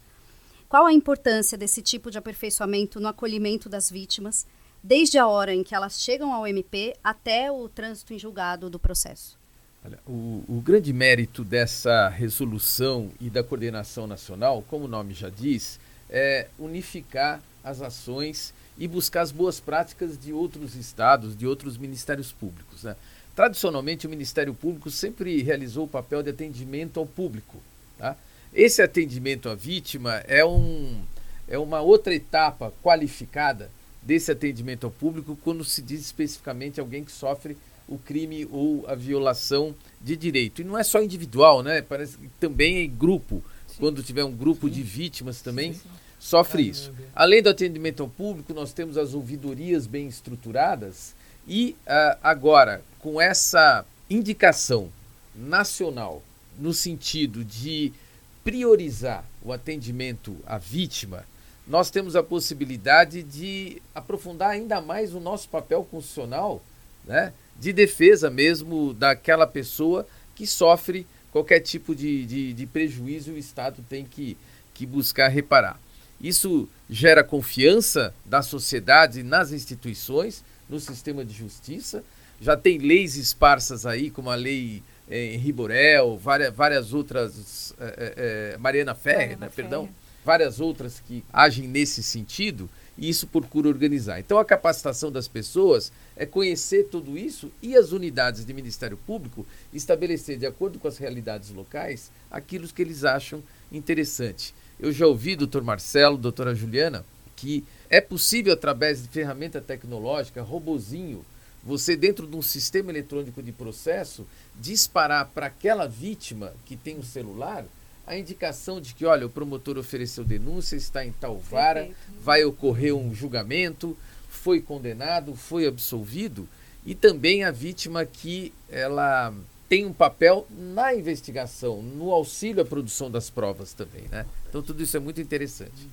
Qual 0.67 0.85
a 0.85 0.91
importância 0.91 1.57
desse 1.57 1.81
tipo 1.81 2.11
de 2.11 2.17
aperfeiçoamento 2.17 2.99
no 2.99 3.07
acolhimento 3.07 3.69
das 3.69 3.89
vítimas, 3.89 4.45
desde 4.83 5.17
a 5.17 5.25
hora 5.25 5.55
em 5.55 5.63
que 5.63 5.73
elas 5.73 6.01
chegam 6.01 6.33
ao 6.33 6.45
MP 6.45 6.97
até 7.01 7.49
o 7.49 7.69
trânsito 7.69 8.13
em 8.13 8.19
julgado 8.19 8.69
do 8.69 8.77
processo? 8.77 9.39
Olha, 9.81 9.99
o, 10.05 10.43
o, 10.49 10.61
grande 10.61 10.91
mérito 10.91 11.45
dessa 11.45 12.09
resolução 12.09 13.09
e 13.21 13.29
da 13.29 13.41
coordenação 13.41 14.05
nacional, 14.05 14.65
como 14.69 14.83
o 14.83 14.89
nome 14.89 15.13
já 15.13 15.29
diz, 15.29 15.79
é 16.09 16.49
unificar 16.59 17.41
as 17.63 17.81
ações 17.81 18.53
e 18.79 18.87
buscar 18.87 19.21
as 19.21 19.31
boas 19.31 19.59
práticas 19.59 20.17
de 20.17 20.31
outros 20.31 20.73
estados, 20.73 21.37
de 21.37 21.45
outros 21.45 21.77
ministérios 21.77 22.31
públicos. 22.31 22.83
Né? 22.83 22.95
Tradicionalmente, 23.35 24.07
o 24.07 24.09
Ministério 24.09 24.53
Público 24.53 24.89
sempre 24.89 25.41
realizou 25.41 25.83
o 25.83 25.87
papel 25.87 26.23
de 26.23 26.29
atendimento 26.29 26.99
ao 26.99 27.05
público. 27.05 27.57
Tá? 27.97 28.15
Esse 28.53 28.81
atendimento 28.81 29.49
à 29.49 29.55
vítima 29.55 30.15
é, 30.27 30.43
um, 30.45 31.01
é 31.47 31.57
uma 31.59 31.81
outra 31.81 32.15
etapa 32.15 32.73
qualificada 32.81 33.69
desse 34.01 34.31
atendimento 34.31 34.85
ao 34.85 34.91
público 34.91 35.37
quando 35.43 35.63
se 35.65 35.81
diz 35.81 35.99
especificamente 35.99 36.79
alguém 36.79 37.03
que 37.03 37.11
sofre 37.11 37.57
o 37.85 37.97
crime 37.97 38.47
ou 38.49 38.85
a 38.87 38.95
violação 38.95 39.75
de 39.99 40.15
direito. 40.15 40.61
E 40.61 40.63
não 40.63 40.77
é 40.77 40.83
só 40.83 41.01
individual, 41.01 41.61
né? 41.61 41.81
Parece 41.81 42.17
que 42.17 42.29
também 42.39 42.83
é 42.83 42.87
grupo. 42.87 43.43
Sim. 43.67 43.75
Quando 43.79 44.03
tiver 44.03 44.23
um 44.23 44.31
grupo 44.31 44.67
sim. 44.67 44.73
de 44.73 44.83
vítimas 44.83 45.41
também. 45.41 45.73
Sim, 45.73 45.81
sofre 46.19 46.67
isso. 46.67 46.93
Além 47.15 47.41
do 47.41 47.49
atendimento 47.49 48.03
ao 48.03 48.10
público, 48.10 48.53
nós 48.53 48.73
temos 48.73 48.97
as 48.97 49.13
ouvidorias 49.13 49.88
bem 49.88 50.08
estruturadas 50.08 51.15
e 51.47 51.75
uh, 51.88 52.17
agora, 52.21 52.82
com 52.99 53.19
essa 53.19 53.86
indicação 54.10 54.89
nacional 55.34 56.21
no 56.58 56.73
sentido 56.73 57.43
de 57.43 57.93
priorizar 58.43 59.23
o 59.41 59.53
atendimento 59.53 60.36
à 60.45 60.58
vítima, 60.58 61.23
nós 61.65 61.89
temos 61.89 62.15
a 62.15 62.23
possibilidade 62.23 63.23
de 63.23 63.82
aprofundar 63.93 64.49
ainda 64.49 64.82
mais 64.82 65.13
o 65.13 65.19
nosso 65.19 65.47
papel 65.49 65.84
constitucional 65.84 66.62
né, 67.05 67.32
de 67.60 67.71
defesa 67.71 68.29
mesmo 68.29 68.93
daquela 68.93 69.45
pessoa 69.45 70.08
que 70.36 70.47
sofre 70.47 71.05
qualquer 71.32 71.60
tipo 71.60 71.95
de, 71.95 72.25
de, 72.25 72.53
de 72.53 72.65
prejuízo 72.65 73.32
e 73.32 73.36
o 73.36 73.38
Estado 73.38 73.84
tem 73.88 74.03
que, 74.03 74.36
que 74.73 74.86
buscar 74.86 75.27
reparar. 75.27 75.79
Isso 76.21 76.67
gera 76.89 77.23
confiança 77.23 78.13
da 78.25 78.41
sociedade 78.41 79.23
nas 79.23 79.51
instituições, 79.51 80.43
no 80.69 80.79
sistema 80.79 81.23
de 81.23 81.34
justiça. 81.34 82.03
Já 82.41 82.58
tem 82.58 82.77
leis 82.77 83.15
esparsas 83.15 83.86
aí, 83.86 84.10
como 84.10 84.29
a 84.29 84.36
lei 84.36 84.84
é, 85.10 85.34
Henri 85.34 85.51
Borel, 85.51 86.17
várias, 86.17 86.53
várias 86.53 86.93
outras, 86.93 87.73
é, 87.79 88.53
é, 88.53 88.58
Mariana 88.58 88.93
Ferre, 88.93 89.36
né, 89.36 89.49
perdão, 89.53 89.89
várias 90.23 90.60
outras 90.60 91.01
que 91.05 91.23
agem 91.34 91.67
nesse 91.67 92.03
sentido, 92.03 92.69
e 92.97 93.10
isso 93.10 93.25
procura 93.27 93.69
organizar. 93.69 94.19
Então, 94.19 94.38
a 94.38 94.45
capacitação 94.45 95.12
das 95.12 95.27
pessoas 95.27 95.91
é 96.15 96.25
conhecer 96.25 96.89
tudo 96.91 97.17
isso 97.17 97.49
e 97.62 97.75
as 97.75 97.91
unidades 97.91 98.45
de 98.45 98.53
Ministério 98.53 98.97
Público 98.97 99.45
estabelecer, 99.73 100.38
de 100.38 100.45
acordo 100.45 100.77
com 100.77 100.88
as 100.88 100.97
realidades 100.97 101.49
locais, 101.49 102.12
aquilo 102.29 102.67
que 102.67 102.82
eles 102.82 103.05
acham 103.05 103.41
interessante. 103.71 104.53
Eu 104.79 104.93
já 104.93 105.05
ouvi, 105.05 105.35
doutor 105.35 105.61
Marcelo, 105.61 106.17
doutora 106.17 106.55
Juliana, 106.55 107.05
que 107.35 107.65
é 107.89 107.99
possível, 107.99 108.53
através 108.53 109.01
de 109.01 109.09
ferramenta 109.09 109.59
tecnológica, 109.59 110.41
robozinho, 110.41 111.25
você, 111.61 111.97
dentro 111.97 112.25
de 112.25 112.37
um 112.37 112.41
sistema 112.41 112.89
eletrônico 112.89 113.43
de 113.43 113.51
processo, 113.51 114.25
disparar 114.55 115.27
para 115.33 115.47
aquela 115.47 115.85
vítima 115.85 116.53
que 116.65 116.77
tem 116.77 116.97
um 116.97 117.03
celular 117.03 117.65
a 118.07 118.17
indicação 118.17 118.81
de 118.81 118.95
que, 118.95 119.05
olha, 119.05 119.25
o 119.27 119.29
promotor 119.29 119.77
ofereceu 119.77 120.23
denúncia, 120.23 120.75
está 120.75 121.05
em 121.05 121.11
tal 121.11 121.37
vara, 121.37 121.87
vai 122.23 122.43
ocorrer 122.43 122.95
um 122.95 123.13
julgamento, 123.13 123.95
foi 124.27 124.61
condenado, 124.61 125.35
foi 125.35 125.67
absolvido, 125.67 126.47
e 126.85 126.95
também 126.95 127.43
a 127.43 127.51
vítima 127.51 128.05
que 128.05 128.51
ela 128.67 129.31
tem 129.69 129.86
um 129.86 129.93
papel 129.93 130.47
na 130.49 130.95
investigação, 130.95 131.82
no 131.82 132.12
auxílio 132.12 132.63
à 132.63 132.65
produção 132.65 133.10
das 133.10 133.29
provas 133.29 133.71
também, 133.71 134.05
né? 134.10 134.25
Então 134.49 134.63
tudo 134.63 134.82
isso 134.82 134.97
é 134.97 134.99
muito 134.99 135.21
interessante. 135.21 135.88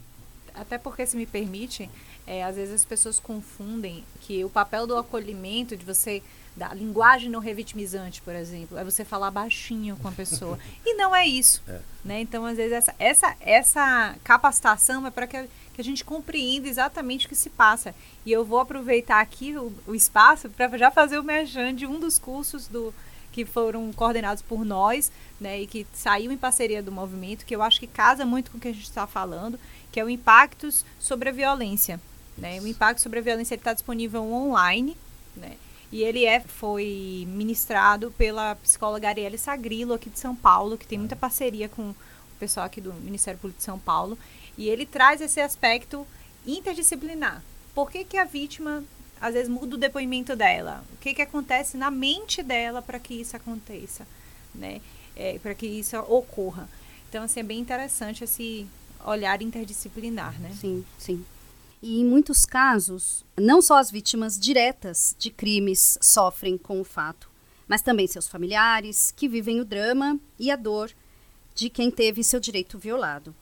até 0.55 0.79
porque, 0.79 1.07
se 1.07 1.15
me 1.15 1.27
permite, 1.27 1.91
é, 2.27 2.43
às 2.43 2.57
vezes 2.57 2.75
as 2.75 2.85
pessoas 2.85 3.21
confundem 3.21 4.03
que 4.23 4.43
o 4.43 4.49
papel 4.49 4.87
do 4.87 4.97
acolhimento, 4.97 5.77
de 5.77 5.85
você 5.85 6.23
da 6.57 6.73
linguagem 6.73 7.29
não 7.29 7.39
revitimizante, 7.39 8.23
por 8.23 8.35
exemplo, 8.35 8.79
é 8.79 8.83
você 8.83 9.05
falar 9.05 9.31
baixinho 9.31 9.95
com 9.97 10.09
a 10.09 10.13
pessoa. 10.13 10.59
e 10.85 10.95
não 10.95 11.15
é 11.15 11.27
isso. 11.27 11.63
É. 11.69 11.81
Né? 12.03 12.21
Então, 12.23 12.47
às 12.47 12.57
vezes, 12.57 12.73
essa, 12.73 12.95
essa, 12.99 13.37
essa 13.41 14.17
capacitação 14.25 15.07
é 15.07 15.11
para 15.11 15.27
que, 15.27 15.47
que, 15.75 15.81
a 15.81 15.85
gente 15.85 16.03
compreenda 16.03 16.67
exatamente 16.67 17.27
o 17.27 17.29
que 17.29 17.37
se 17.37 17.51
passa. 17.51 17.95
E 18.25 18.33
eu 18.33 18.43
vou 18.43 18.59
aproveitar 18.59 19.21
aqui 19.21 19.55
o, 19.55 19.71
o 19.87 19.95
espaço 19.95 20.49
para 20.49 20.79
já 20.79 20.91
fazer 20.91 21.19
o 21.19 21.23
merchan 21.23 21.75
de 21.75 21.87
um 21.87 22.01
dos 22.01 22.19
cursos 22.19 22.67
do, 22.69 22.95
que 23.37 23.45
foram 23.45 23.93
coordenados 23.93 24.43
por 24.43 24.65
nós, 24.65 25.13
né, 25.39 25.61
e 25.61 25.67
que 25.67 25.87
saiu 25.93 26.33
em 26.33 26.39
parceria 26.39 26.83
do 26.83 26.91
movimento, 26.91 27.45
que 27.45 27.55
eu 27.55 27.61
acho 27.61 27.79
que 27.79 27.87
casa 27.87 28.25
muito 28.25 28.51
com 28.51 28.57
o 28.57 28.61
que 28.61 28.69
a 28.69 28.73
gente 28.73 28.85
está 28.85 29.07
falando, 29.07 29.61
que 29.93 30.01
é 30.01 30.05
o 30.05 30.09
Impactos 30.09 30.87
sobre 30.99 31.29
a 31.29 31.33
Violência. 31.33 32.01
Né? 32.39 32.59
O 32.63 32.67
Impacto 32.67 33.03
sobre 33.03 33.19
a 33.19 33.23
Violência 33.23 33.55
está 33.55 33.75
disponível 33.75 34.23
online, 34.23 34.97
né? 35.37 35.53
E 35.93 36.03
ele 36.03 36.25
é, 36.25 36.41
foi 36.41 37.27
ministrado 37.29 38.11
pela 38.17 38.55
psicóloga 38.57 39.09
Arielle 39.09 39.37
Sagrilo, 39.37 39.93
aqui 39.93 40.09
de 40.09 40.19
São 40.19 40.35
Paulo, 40.35 40.79
que 40.79 40.87
tem 40.87 40.99
muita 40.99 41.15
parceria 41.15 41.69
com 41.69 41.91
o 41.91 41.97
pessoal 42.41 42.65
aqui 42.65 42.81
do 42.81 42.93
Ministério 42.95 43.39
Público 43.39 43.59
de 43.59 43.65
São 43.65 43.79
Paulo. 43.79 44.19
E 44.57 44.67
ele 44.69 44.87
traz 44.87 45.21
esse 45.21 45.41
aspecto 45.41 46.07
interdisciplinar. 46.47 47.43
Por 47.75 47.91
que, 47.91 48.03
que 48.03 48.17
a 48.17 48.25
vítima, 48.25 48.83
às 49.21 49.35
vezes, 49.35 49.49
muda 49.49 49.77
o 49.77 49.79
depoimento 49.79 50.37
dela? 50.37 50.85
O 50.93 50.97
que, 50.99 51.15
que 51.15 51.23
acontece 51.23 51.77
na 51.77 51.91
mente 51.91 52.43
dela 52.43 52.83
para 52.83 52.99
que 52.99 53.15
isso 53.15 53.37
aconteça? 53.37 54.07
Né? 54.55 54.81
É, 55.15 55.39
para 55.39 55.55
que 55.55 55.67
isso 55.67 55.97
ocorra. 55.99 56.69
Então, 57.09 57.25
assim, 57.25 57.41
é 57.41 57.43
bem 57.43 57.59
interessante 57.59 58.25
esse 58.25 58.67
olhar 59.05 59.41
interdisciplinar, 59.41 60.39
né? 60.41 60.51
Sim, 60.61 60.85
sim. 60.99 61.25
E 61.83 62.01
em 62.01 62.05
muitos 62.05 62.45
casos, 62.45 63.25
não 63.37 63.63
só 63.63 63.79
as 63.79 63.91
vítimas 63.91 64.39
diretas 64.39 65.15
de 65.19 65.31
crimes 65.31 65.99
sofrem 66.01 66.59
com 66.59 66.81
o 66.81 66.85
fato, 66.85 67.31
mas 67.69 67.83
também 67.83 68.07
seus 68.07 68.29
familiares, 68.29 69.13
que 69.17 69.29
vivem 69.29 69.61
o 69.61 69.65
drama 69.65 70.19
e 70.39 70.51
a 70.51 70.57
dor 70.57 70.91
de 71.55 71.71
quem 71.71 71.91
teve 71.91 72.23
seu 72.23 72.41
direito 72.41 72.79
violado. 72.79 73.35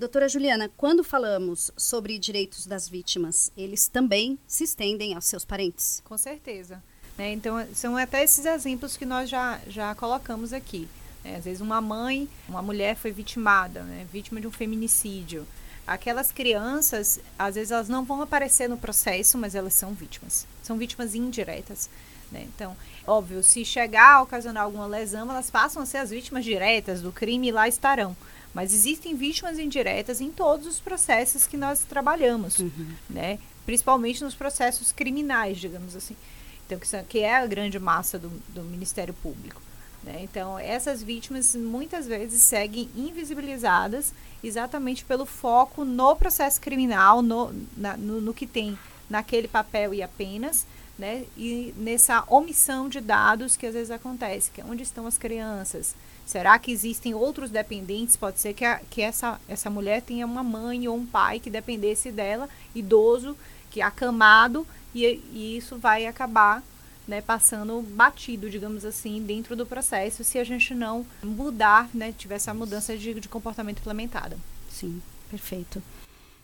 Doutora 0.00 0.30
Juliana, 0.30 0.70
quando 0.78 1.04
falamos 1.04 1.70
sobre 1.76 2.18
direitos 2.18 2.64
das 2.64 2.88
vítimas, 2.88 3.52
eles 3.54 3.86
também 3.86 4.38
se 4.46 4.64
estendem 4.64 5.14
aos 5.14 5.26
seus 5.26 5.44
parentes? 5.44 6.00
Com 6.06 6.16
certeza. 6.16 6.82
Né? 7.18 7.34
Então, 7.34 7.62
são 7.74 7.98
até 7.98 8.24
esses 8.24 8.46
exemplos 8.46 8.96
que 8.96 9.04
nós 9.04 9.28
já, 9.28 9.60
já 9.66 9.94
colocamos 9.94 10.54
aqui. 10.54 10.88
Né? 11.22 11.36
Às 11.36 11.44
vezes, 11.44 11.60
uma 11.60 11.82
mãe, 11.82 12.26
uma 12.48 12.62
mulher 12.62 12.96
foi 12.96 13.12
vitimada, 13.12 13.82
né? 13.82 14.06
vítima 14.10 14.40
de 14.40 14.46
um 14.46 14.50
feminicídio 14.50 15.46
aquelas 15.86 16.30
crianças, 16.30 17.18
às 17.36 17.56
vezes 17.56 17.72
elas 17.72 17.88
não 17.88 18.04
vão 18.04 18.22
aparecer 18.22 18.68
no 18.68 18.76
processo, 18.76 19.36
mas 19.36 19.56
elas 19.56 19.74
são 19.74 19.92
vítimas. 19.92 20.46
São 20.62 20.78
vítimas 20.78 21.16
indiretas. 21.16 21.90
Né? 22.30 22.46
Então, 22.54 22.76
óbvio, 23.04 23.42
se 23.42 23.64
chegar 23.64 24.14
a 24.14 24.22
ocasionar 24.22 24.62
alguma 24.62 24.86
lesão, 24.86 25.28
elas 25.28 25.50
passam 25.50 25.82
a 25.82 25.86
ser 25.86 25.98
as 25.98 26.10
vítimas 26.10 26.44
diretas 26.44 27.02
do 27.02 27.10
crime 27.10 27.48
e 27.48 27.52
lá 27.52 27.66
estarão. 27.66 28.16
Mas 28.52 28.74
existem 28.74 29.14
vítimas 29.14 29.58
indiretas 29.58 30.20
em 30.20 30.30
todos 30.30 30.66
os 30.66 30.80
processos 30.80 31.46
que 31.46 31.56
nós 31.56 31.80
trabalhamos, 31.84 32.58
uhum. 32.58 32.94
né? 33.08 33.38
principalmente 33.64 34.24
nos 34.24 34.34
processos 34.34 34.90
criminais, 34.90 35.58
digamos 35.58 35.94
assim. 35.94 36.16
Então, 36.66 36.78
que, 36.78 37.04
que 37.08 37.18
é 37.20 37.36
a 37.36 37.46
grande 37.46 37.78
massa 37.78 38.18
do, 38.18 38.28
do 38.48 38.62
Ministério 38.62 39.14
Público. 39.14 39.62
Né? 40.02 40.20
Então, 40.22 40.58
essas 40.58 41.02
vítimas 41.02 41.54
muitas 41.54 42.06
vezes 42.06 42.42
seguem 42.42 42.88
invisibilizadas 42.96 44.12
exatamente 44.42 45.04
pelo 45.04 45.26
foco 45.26 45.84
no 45.84 46.16
processo 46.16 46.60
criminal, 46.60 47.22
no, 47.22 47.52
na, 47.76 47.96
no, 47.96 48.20
no, 48.20 48.34
que 48.34 48.46
tem 48.46 48.78
naquele 49.08 49.46
papel 49.46 49.92
e 49.92 50.02
apenas, 50.02 50.66
né? 50.98 51.24
e 51.36 51.74
nessa 51.76 52.24
omissão 52.28 52.88
de 52.88 53.00
dados 53.00 53.56
que 53.56 53.66
às 53.66 53.74
vezes 53.74 53.90
acontece, 53.90 54.50
que 54.50 54.60
é 54.60 54.64
onde 54.64 54.82
estão 54.82 55.06
as 55.06 55.18
crianças. 55.18 55.94
Será 56.30 56.60
que 56.60 56.70
existem 56.70 57.12
outros 57.12 57.50
dependentes? 57.50 58.16
Pode 58.16 58.38
ser 58.38 58.54
que, 58.54 58.64
a, 58.64 58.78
que 58.88 59.02
essa, 59.02 59.40
essa 59.48 59.68
mulher 59.68 60.00
tenha 60.00 60.24
uma 60.24 60.44
mãe 60.44 60.86
ou 60.86 60.96
um 60.96 61.04
pai 61.04 61.40
que 61.40 61.50
dependesse 61.50 62.12
dela, 62.12 62.48
idoso, 62.72 63.36
que 63.68 63.80
é 63.80 63.84
acamado, 63.84 64.64
e, 64.94 65.04
e 65.32 65.56
isso 65.56 65.76
vai 65.76 66.06
acabar 66.06 66.62
né, 67.08 67.20
passando 67.20 67.82
batido, 67.82 68.48
digamos 68.48 68.84
assim, 68.84 69.20
dentro 69.20 69.56
do 69.56 69.66
processo, 69.66 70.22
se 70.22 70.38
a 70.38 70.44
gente 70.44 70.72
não 70.72 71.04
mudar, 71.20 71.90
né, 71.92 72.14
tiver 72.16 72.36
essa 72.36 72.54
mudança 72.54 72.96
de, 72.96 73.12
de 73.12 73.28
comportamento 73.28 73.80
implementada. 73.80 74.38
Sim, 74.70 75.02
perfeito. 75.28 75.82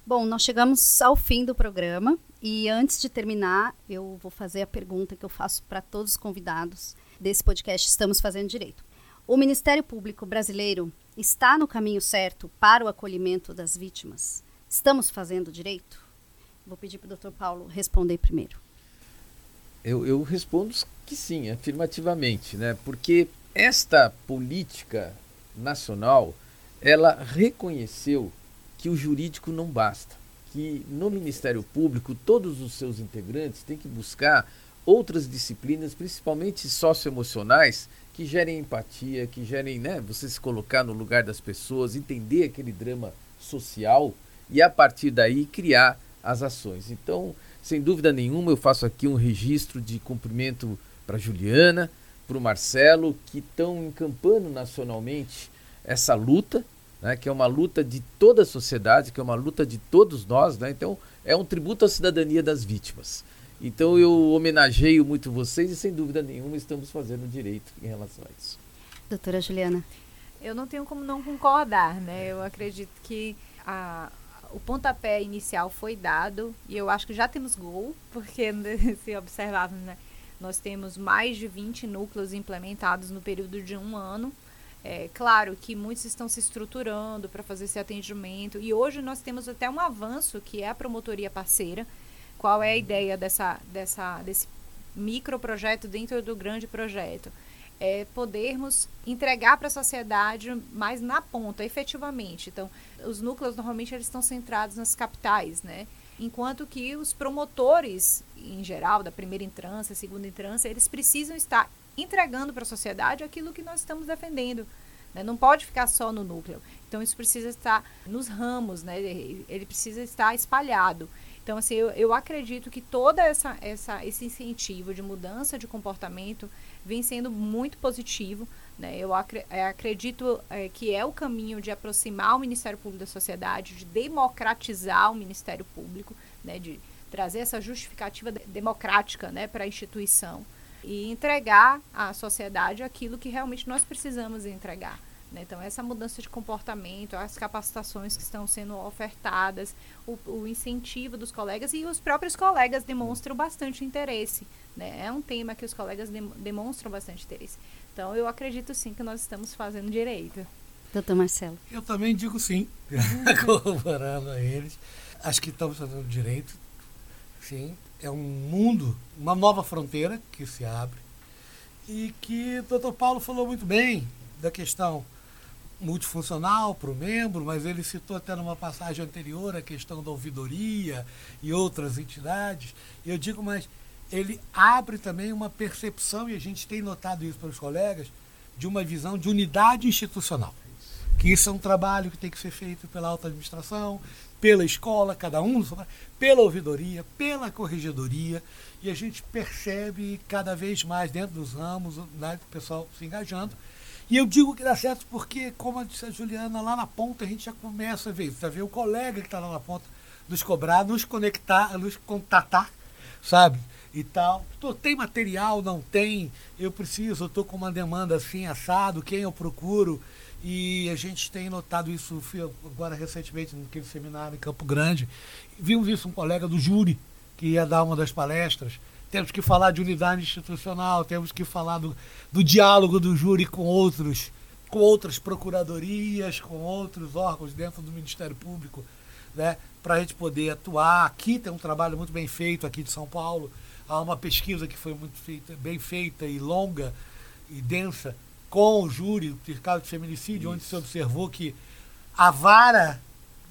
Bom, 0.05 0.27
nós 0.27 0.43
chegamos 0.43 1.01
ao 1.01 1.15
fim 1.15 1.45
do 1.45 1.55
programa 1.55 2.19
e 2.43 2.69
antes 2.69 3.01
de 3.01 3.09
terminar, 3.09 3.73
eu 3.89 4.19
vou 4.21 4.33
fazer 4.33 4.63
a 4.63 4.67
pergunta 4.67 5.15
que 5.15 5.25
eu 5.25 5.29
faço 5.29 5.63
para 5.69 5.81
todos 5.81 6.13
os 6.13 6.17
convidados 6.17 6.97
desse 7.21 7.45
podcast 7.45 7.87
Estamos 7.87 8.21
Fazendo 8.21 8.49
Direito. 8.49 8.86
O 9.29 9.37
Ministério 9.37 9.83
Público 9.83 10.25
Brasileiro 10.25 10.93
está 11.17 11.59
no 11.59 11.67
caminho 11.67 12.01
certo 12.01 12.49
para 12.61 12.85
o 12.85 12.89
acolhimento 12.89 13.53
das 13.53 13.77
vítimas? 13.77 14.41
Estamos 14.69 15.11
fazendo 15.11 15.51
direito? 15.51 16.01
Vou 16.65 16.77
pedir 16.77 16.99
para 16.99 17.13
o 17.13 17.17
Dr. 17.17 17.33
Paulo 17.37 17.67
responder 17.67 18.19
primeiro. 18.19 18.57
Eu, 19.83 20.07
eu 20.07 20.23
respondo 20.23 20.73
que 21.05 21.17
sim, 21.17 21.51
afirmativamente, 21.51 22.57
né? 22.57 22.79
porque 22.85 23.27
esta 23.53 24.15
política 24.29 25.13
nacional 25.57 26.33
ela 26.81 27.21
reconheceu 27.21 28.33
que 28.79 28.89
o 28.89 28.95
jurídico 28.95 29.51
não 29.51 29.67
basta, 29.67 30.15
que 30.53 30.87
no 30.89 31.11
Ministério 31.11 31.65
Público 31.65 32.15
todos 32.15 32.61
os 32.61 32.75
seus 32.75 33.01
integrantes 33.01 33.65
têm 33.65 33.77
que 33.77 33.89
buscar 33.89 34.49
outras 34.85 35.29
disciplinas, 35.29 35.95
principalmente 35.95 36.69
socioemocionais, 36.69 37.89
que 38.17 38.25
gerem 38.25 38.61
empatia, 38.61 39.27
que 39.27 39.45
gerem, 39.45 39.79
né, 39.79 40.01
você 40.01 40.27
se 40.27 40.41
colocar 40.41 40.83
no 40.83 40.95
lugar 40.95 41.23
das 41.23 41.39
pessoas, 41.39 41.95
entender 41.95 42.45
aquele 42.45 42.73
drama 42.73 43.13
social 43.39 44.15
e 44.49 44.63
a 44.63 44.71
partir 44.71 45.11
daí 45.11 45.45
criar 45.45 46.01
as 46.23 46.43
ações. 46.43 46.91
Então, 46.91 47.37
sem 47.63 47.79
dúvida 47.79 48.15
nenhuma, 48.15 48.51
eu 48.51 48.57
faço 48.57 48.87
aqui 48.87 49.07
um 49.07 49.17
registro 49.17 49.83
de 49.83 49.99
cumprimento 49.99 50.79
para 51.07 51.19
Juliana, 51.19 51.91
para 52.27 52.39
o 52.39 52.41
Marcelo, 52.41 53.15
que 53.27 53.41
estão 53.41 53.85
encampando 53.85 54.49
nacionalmente 54.49 55.51
essa 55.85 56.15
luta, 56.15 56.65
né, 57.03 57.19
que 57.19 57.29
é 57.29 57.33
uma 57.33 57.47
luta 57.47 57.85
de 57.85 58.01
toda 58.19 58.43
a 58.43 58.47
sociedade, 58.47 59.13
que 59.13 59.21
é 59.21 59.23
uma 59.23 59.35
luta 59.35 59.67
de 59.67 59.77
todos 59.77 60.25
nós. 60.25 60.57
Né? 60.57 60.71
Então, 60.71 60.97
é 61.23 61.37
um 61.37 61.45
tributo 61.45 61.85
à 61.85 61.89
cidadania 61.89 62.43
das 62.43 62.65
vítimas. 62.65 63.23
Então, 63.61 63.99
eu 63.99 64.13
homenageio 64.33 65.05
muito 65.05 65.31
vocês 65.31 65.71
e, 65.71 65.77
sem 65.77 65.93
dúvida 65.93 66.23
nenhuma, 66.23 66.57
estamos 66.57 66.91
fazendo 66.91 67.29
direito 67.31 67.73
em 67.83 67.87
relação 67.87 68.25
a 68.25 68.31
isso. 68.39 68.59
Doutora 69.09 69.41
Juliana. 69.41 69.85
Eu 70.43 70.55
não 70.55 70.67
tenho 70.67 70.85
como 70.85 71.03
não 71.03 71.23
concordar, 71.23 72.01
né? 72.01 72.31
Eu 72.31 72.43
acredito 72.43 72.91
que 73.03 73.35
a, 73.67 74.11
o 74.51 74.61
pontapé 74.61 75.23
inicial 75.23 75.71
foi 75.71 75.97
dado 75.97 76.55
e 76.69 76.77
eu 76.77 76.91
acho 76.91 77.07
que 77.07 77.15
já 77.15 77.27
temos 77.27 77.57
gol, 77.57 77.97
porque 78.13 78.53
se 79.05 79.17
observarmos, 79.17 79.81
né, 79.81 79.97
nós 80.41 80.59
temos 80.59 80.97
mais 80.97 81.37
de 81.37 81.49
20 81.49 81.87
núcleos 81.87 82.33
implementados 82.33 83.11
no 83.11 83.21
período 83.21 83.63
de 83.63 83.77
um 83.77 83.97
ano. 83.97 84.33
É 84.85 85.09
claro 85.13 85.57
que 85.61 85.75
muitos 85.75 86.05
estão 86.05 86.29
se 86.29 86.39
estruturando 86.39 87.29
para 87.29 87.43
fazer 87.43 87.65
esse 87.65 87.79
atendimento 87.79 88.61
e 88.61 88.73
hoje 88.73 89.03
nós 89.03 89.21
temos 89.21 89.49
até 89.49 89.69
um 89.69 89.81
avanço 89.81 90.41
que 90.41 90.63
é 90.63 90.69
a 90.69 90.75
promotoria 90.75 91.31
parceira. 91.31 91.87
Qual 92.47 92.63
é 92.63 92.71
a 92.71 92.77
ideia 92.77 93.17
dessa, 93.17 93.59
dessa, 93.73 94.23
desse 94.23 94.47
microprojeto 94.95 95.89
dentro 95.89 96.23
do 96.23 96.37
grande 96.37 96.69
projeto? 96.69 97.33
é, 97.81 98.07
podermos 98.15 98.89
entregar 99.07 99.57
para 99.57 99.67
a 99.67 99.71
sociedade 99.71 100.55
mais 100.73 101.01
na 101.01 101.21
ponta, 101.21 101.65
efetivamente. 101.65 102.49
Então, 102.49 102.71
os 103.05 103.21
núcleos 103.21 103.57
normalmente 103.57 103.95
eles 103.95 104.07
estão 104.07 104.23
centrados 104.23 104.77
nas 104.77 104.95
capitais, 104.95 105.63
né? 105.63 105.89
Enquanto 106.21 106.67
que 106.67 106.97
os 106.97 107.13
promotores, 107.13 108.23
em 108.37 108.63
geral, 108.63 109.03
da 109.03 109.11
primeira 109.11 109.43
entrância, 109.43 109.95
segunda 109.95 110.29
entrância, 110.29 110.69
eles 110.69 110.87
precisam 110.87 111.37
estar 111.37 111.69
entregando 111.99 112.53
para 112.53 112.63
a 112.63 112.67
sociedade 112.67 113.25
aquilo 113.25 113.53
que 113.53 113.61
nós 113.61 113.81
estamos 113.81 114.07
defendendo. 114.07 114.67
Né? 115.15 115.23
Não 115.23 115.37
pode 115.37 115.67
ficar 115.67 115.87
só 115.87 116.13
no 116.13 116.25
núcleo. 116.25 116.63
Então, 116.89 117.03
isso 117.03 117.17
precisa 117.17 117.51
estar 117.51 117.85
nos 118.07 118.29
ramos, 118.29 118.83
né? 118.83 118.99
ele 118.99 119.67
precisa 119.67 120.03
estar 120.03 120.35
espalhado. 120.35 121.09
Então, 121.47 121.59
assim, 121.59 121.77
eu, 121.77 121.91
eu 121.91 122.13
acredito 122.13 122.69
que 122.73 122.81
todo 122.81 123.21
essa, 123.21 123.57
essa, 123.61 124.05
esse 124.05 124.25
incentivo 124.25 124.93
de 124.93 125.01
mudança 125.01 125.57
de 125.57 125.69
comportamento 125.69 126.51
vem 126.85 127.05
sendo 127.05 127.31
muito 127.31 127.79
positivo. 127.79 128.49
Né? 128.77 128.99
Eu 128.99 129.11
é, 129.49 129.65
acredito 129.65 130.41
é, 130.51 130.69
que 130.69 130.93
é 130.93 131.05
o 131.05 131.13
caminho 131.13 131.61
de 131.61 131.71
aproximar 131.71 132.35
o 132.35 132.41
Ministério 132.41 132.77
Público 132.77 132.99
da 132.99 133.07
sociedade, 133.07 133.77
de 133.77 133.85
democratizar 133.85 135.13
o 135.13 135.15
Ministério 135.15 135.65
Público, 135.67 136.17
né? 136.43 136.59
de 136.59 136.81
trazer 137.13 137.39
essa 137.39 137.61
justificativa 137.61 138.33
democrática 138.33 139.31
né? 139.31 139.47
para 139.47 139.63
a 139.63 139.69
instituição 139.69 140.45
e 140.83 141.09
entregar 141.13 141.81
à 141.95 142.13
sociedade 142.13 142.83
aquilo 142.83 143.19
que 143.19 143.29
realmente 143.29 143.69
nós 143.69 143.85
precisamos 143.85 144.47
entregar. 144.47 144.99
Né? 145.37 145.43
Então, 145.43 145.61
essa 145.61 145.83
mudança 145.83 146.23
de 146.23 146.31
comportamento, 146.31 147.15
as 147.15 147.37
capacitações 147.37 148.17
que 148.17 148.23
estão 148.23 148.47
sendo 148.47 148.75
ofertadas, 148.75 149.75
o, 150.07 150.19
o, 150.25 150.47
incentivo 150.47 151.19
dos 151.19 151.31
colegas 151.31 151.75
e 151.75 151.85
os 151.85 152.01
próprios 152.01 152.35
colegas 152.35 152.85
demonstram 152.85 153.37
bastante 153.37 153.85
interesse. 153.85 154.47
Né? 154.75 155.05
É 155.05 155.13
um 155.13 155.21
tema 155.21 155.55
que 155.55 155.63
os 155.63 155.75
colegas 155.75 156.09
de, 156.09 156.23
demonstram 156.39 156.91
bastante 156.91 157.25
interesse. 157.25 157.59
Então, 157.93 158.17
eu 158.17 158.27
acredito 158.27 158.73
sim 158.75 158.95
que 158.95 159.03
nós 159.03 159.21
estamos 159.21 159.55
fazendo 159.55 159.91
direito. 159.91 160.47
Doutor 160.91 161.15
Marcelo. 161.15 161.59
Eu 161.71 161.83
também 161.83 162.17
digo 162.17 162.41
sim, 162.41 162.67
corroborando 163.45 164.31
a 164.31 164.41
eles. 164.41 164.79
Acho 165.23 165.43
que 165.43 165.51
estamos 165.51 165.77
fazendo 165.77 166.09
direito. 166.09 166.57
Sim, 167.43 167.77
é 168.01 168.11
um 168.11 168.17
mundo, 168.17 168.97
uma 169.19 169.35
nova 169.35 169.63
fronteira 169.63 170.19
que 170.33 170.47
se 170.47 170.65
abre. 170.65 170.99
E 171.87 172.15
que 172.23 172.61
o 172.61 172.63
doutor 172.63 172.95
Paulo 172.95 173.21
falou 173.21 173.47
muito 173.47 173.67
bem 173.67 174.09
da 174.41 174.51
questão 174.51 175.05
multifuncional 175.81 176.75
para 176.75 176.91
o 176.91 176.95
membro, 176.95 177.45
mas 177.45 177.67
ele 177.67 177.83
citou 177.83 178.17
até 178.17 178.35
numa 178.35 178.57
passagem 178.57 179.05
anterior 179.05 179.55
a 179.55 179.63
questão 179.63 180.03
da 180.03 180.11
ouvidoria 180.11 181.07
e 181.43 181.53
outras 181.53 181.99
entidades. 181.99 182.75
Eu 183.05 183.19
digo, 183.19 183.43
mas 183.43 183.69
ele 184.11 184.41
abre 184.53 184.99
também 184.99 185.33
uma 185.33 185.51
percepção, 185.51 186.29
e 186.29 186.35
a 186.35 186.41
gente 186.41 186.67
tem 186.67 186.81
notado 186.81 187.25
isso 187.25 187.39
pelos 187.39 187.59
colegas, 187.59 188.09
de 188.57 188.67
uma 188.67 188.83
visão 188.83 189.19
de 189.19 189.29
unidade 189.29 189.87
institucional. 189.87 190.55
Que 191.19 191.33
isso 191.33 191.49
é 191.49 191.53
um 191.53 191.59
trabalho 191.59 192.11
que 192.11 192.19
tem 192.19 192.31
que 192.31 192.39
ser 192.39 192.51
feito 192.51 192.87
pela 192.89 193.09
alta 193.09 193.29
administração, 193.29 194.01
pela 194.41 194.65
escola, 194.65 195.15
cada 195.15 195.43
um, 195.43 195.65
pela 196.19 196.43
ouvidoria, 196.43 197.05
pela 197.19 197.51
corregedoria, 197.51 198.43
e 198.83 198.91
a 198.91 198.95
gente 198.95 199.23
percebe 199.25 200.21
cada 200.29 200.55
vez 200.55 200.85
mais 200.85 201.11
dentro 201.11 201.35
dos 201.35 201.55
ramos 201.55 201.97
né, 202.19 202.39
o 202.49 202.53
pessoal 202.53 202.89
se 202.99 203.05
engajando. 203.05 203.57
E 204.09 204.17
eu 204.17 204.27
digo 204.27 204.55
que 204.55 204.63
dá 204.63 204.77
certo 204.77 205.05
porque, 205.11 205.53
como 205.59 205.85
disse 205.85 206.07
a 206.07 206.11
Juliana, 206.11 206.61
lá 206.61 206.77
na 206.77 206.87
ponta 206.87 207.25
a 207.25 207.27
gente 207.27 207.45
já 207.45 207.53
começa 207.53 208.11
a 208.11 208.13
ver 208.13 208.27
isso, 208.27 208.47
a 208.47 208.49
ver 208.49 208.63
o 208.63 208.69
colega 208.69 209.21
que 209.21 209.27
está 209.27 209.41
lá 209.41 209.51
na 209.51 209.59
ponta 209.59 209.85
nos 210.29 210.43
cobrar, 210.43 210.85
nos 210.85 211.05
conectar, 211.05 211.77
nos 211.77 211.97
contatar, 211.97 212.71
sabe? 213.21 213.59
E 213.93 214.05
tal. 214.05 214.47
Tô, 214.61 214.73
tem 214.73 214.95
material, 214.95 215.61
não 215.61 215.81
tem, 215.81 216.31
eu 216.59 216.71
preciso, 216.71 217.27
estou 217.27 217.45
com 217.45 217.57
uma 217.57 217.73
demanda 217.73 218.15
assim, 218.15 218.47
assado, 218.47 219.03
quem 219.03 219.21
eu 219.21 219.33
procuro. 219.33 220.01
E 220.45 220.89
a 220.91 220.95
gente 220.95 221.31
tem 221.31 221.51
notado 221.51 221.91
isso 221.91 222.23
agora 222.65 222.95
recentemente 222.95 223.57
naquele 223.57 223.85
seminário 223.85 224.37
em 224.37 224.39
Campo 224.39 224.65
Grande. 224.65 225.09
Vimos 225.59 225.89
isso 225.89 226.09
um 226.09 226.13
colega 226.13 226.47
do 226.47 226.59
júri 226.59 226.97
que 227.37 227.47
ia 227.47 227.67
dar 227.67 227.83
uma 227.83 227.97
das 227.97 228.13
palestras 228.13 228.79
temos 229.11 229.31
que 229.31 229.41
falar 229.41 229.71
de 229.71 229.81
unidade 229.81 230.23
institucional, 230.23 231.05
temos 231.05 231.33
que 231.33 231.45
falar 231.45 231.79
do, 231.79 231.97
do 232.33 232.43
diálogo 232.43 232.99
do 232.99 233.17
júri 233.17 233.47
com 233.47 233.63
outros, 233.63 234.33
com 234.69 234.79
outras 234.79 235.19
procuradorias, 235.19 236.41
com 236.41 236.57
outros 236.57 237.15
órgãos 237.15 237.53
dentro 237.53 237.81
do 237.83 237.93
Ministério 237.93 238.35
Público, 238.37 238.85
né, 239.35 239.57
para 239.83 239.95
a 239.95 240.01
gente 240.01 240.15
poder 240.15 240.51
atuar. 240.51 241.07
Aqui 241.07 241.39
tem 241.39 241.53
um 241.53 241.59
trabalho 241.59 241.97
muito 241.97 242.13
bem 242.13 242.27
feito 242.27 242.67
aqui 242.67 242.83
de 242.83 242.91
São 242.91 243.07
Paulo. 243.07 243.51
Há 243.89 244.01
uma 244.01 244.17
pesquisa 244.17 244.67
que 244.67 244.77
foi 244.77 244.95
muito 244.95 245.17
feita, 245.17 245.55
bem 245.57 245.79
feita 245.79 246.27
e 246.27 246.39
longa 246.39 246.93
e 247.49 247.61
densa 247.61 248.17
com 248.51 248.83
o 248.83 248.91
júri 248.91 249.37
de 249.45 249.55
caso 249.55 249.83
de 249.83 249.89
feminicídio, 249.89 250.49
Isso. 250.49 250.55
onde 250.55 250.65
se 250.65 250.75
observou 250.75 251.29
que 251.29 251.55
a 252.17 252.31
vara 252.31 253.01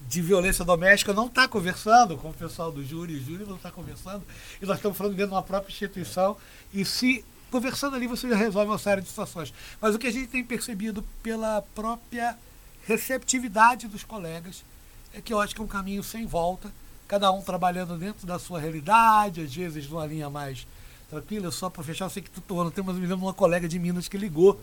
de 0.08 0.22
violência 0.22 0.64
doméstica 0.64 1.14
não 1.14 1.28
está 1.28 1.48
conversando 1.48 2.18
com 2.18 2.30
o 2.30 2.34
pessoal 2.34 2.72
do 2.72 2.84
júri, 2.86 3.16
o 3.16 3.24
júri 3.24 3.46
não 3.46 3.56
está 3.56 3.72
conversando, 3.72 4.24
e 4.62 4.66
nós 4.66 4.78
estamos 4.78 4.98
falando 4.98 5.14
dentro 5.14 5.30
de 5.30 5.36
uma 5.36 5.44
própria 5.44 5.72
instituição, 5.72 6.38
e 6.74 6.86
se 6.86 7.26
conversando 7.50 7.96
ali 7.96 8.08
você 8.08 8.30
já 8.30 8.36
resolve 8.36 8.70
uma 8.72 8.78
série 8.78 9.02
de 9.02 9.08
situações. 9.08 9.54
Mas 9.82 9.96
o 9.96 10.00
que 10.00 10.08
a 10.08 10.12
gente 10.12 10.28
tem 10.28 10.44
percebido 10.44 11.04
pela 11.24 11.62
própria 11.74 12.38
receptividade 12.86 13.88
dos 13.88 14.04
colegas 14.04 14.64
é 15.14 15.22
que 15.22 15.34
eu 15.34 15.40
acho 15.40 15.56
que 15.56 15.62
é 15.62 15.64
um 15.64 15.68
caminho 15.68 16.04
sem 16.04 16.26
volta, 16.26 16.72
cada 17.08 17.32
um 17.32 17.42
trabalhando 17.42 17.98
dentro 17.98 18.28
da 18.28 18.38
sua 18.38 18.60
realidade, 18.60 19.42
às 19.42 19.54
vezes 19.54 19.90
numa 19.90 20.06
linha 20.06 20.30
mais 20.30 20.68
tranquila, 21.10 21.52
só 21.52 21.70
para 21.70 21.84
fechar, 21.84 22.06
eu 22.06 22.10
sei 22.10 22.22
que 22.22 22.30
tu 22.30 22.42
tô, 22.42 22.70
tem, 22.72 22.84
mas 22.84 22.96
me 22.96 23.02
lembro 23.02 23.18
de 23.18 23.24
uma 23.24 23.34
colega 23.34 23.68
de 23.68 23.80
Minas 23.80 24.08
que 24.08 24.18
ligou, 24.18 24.60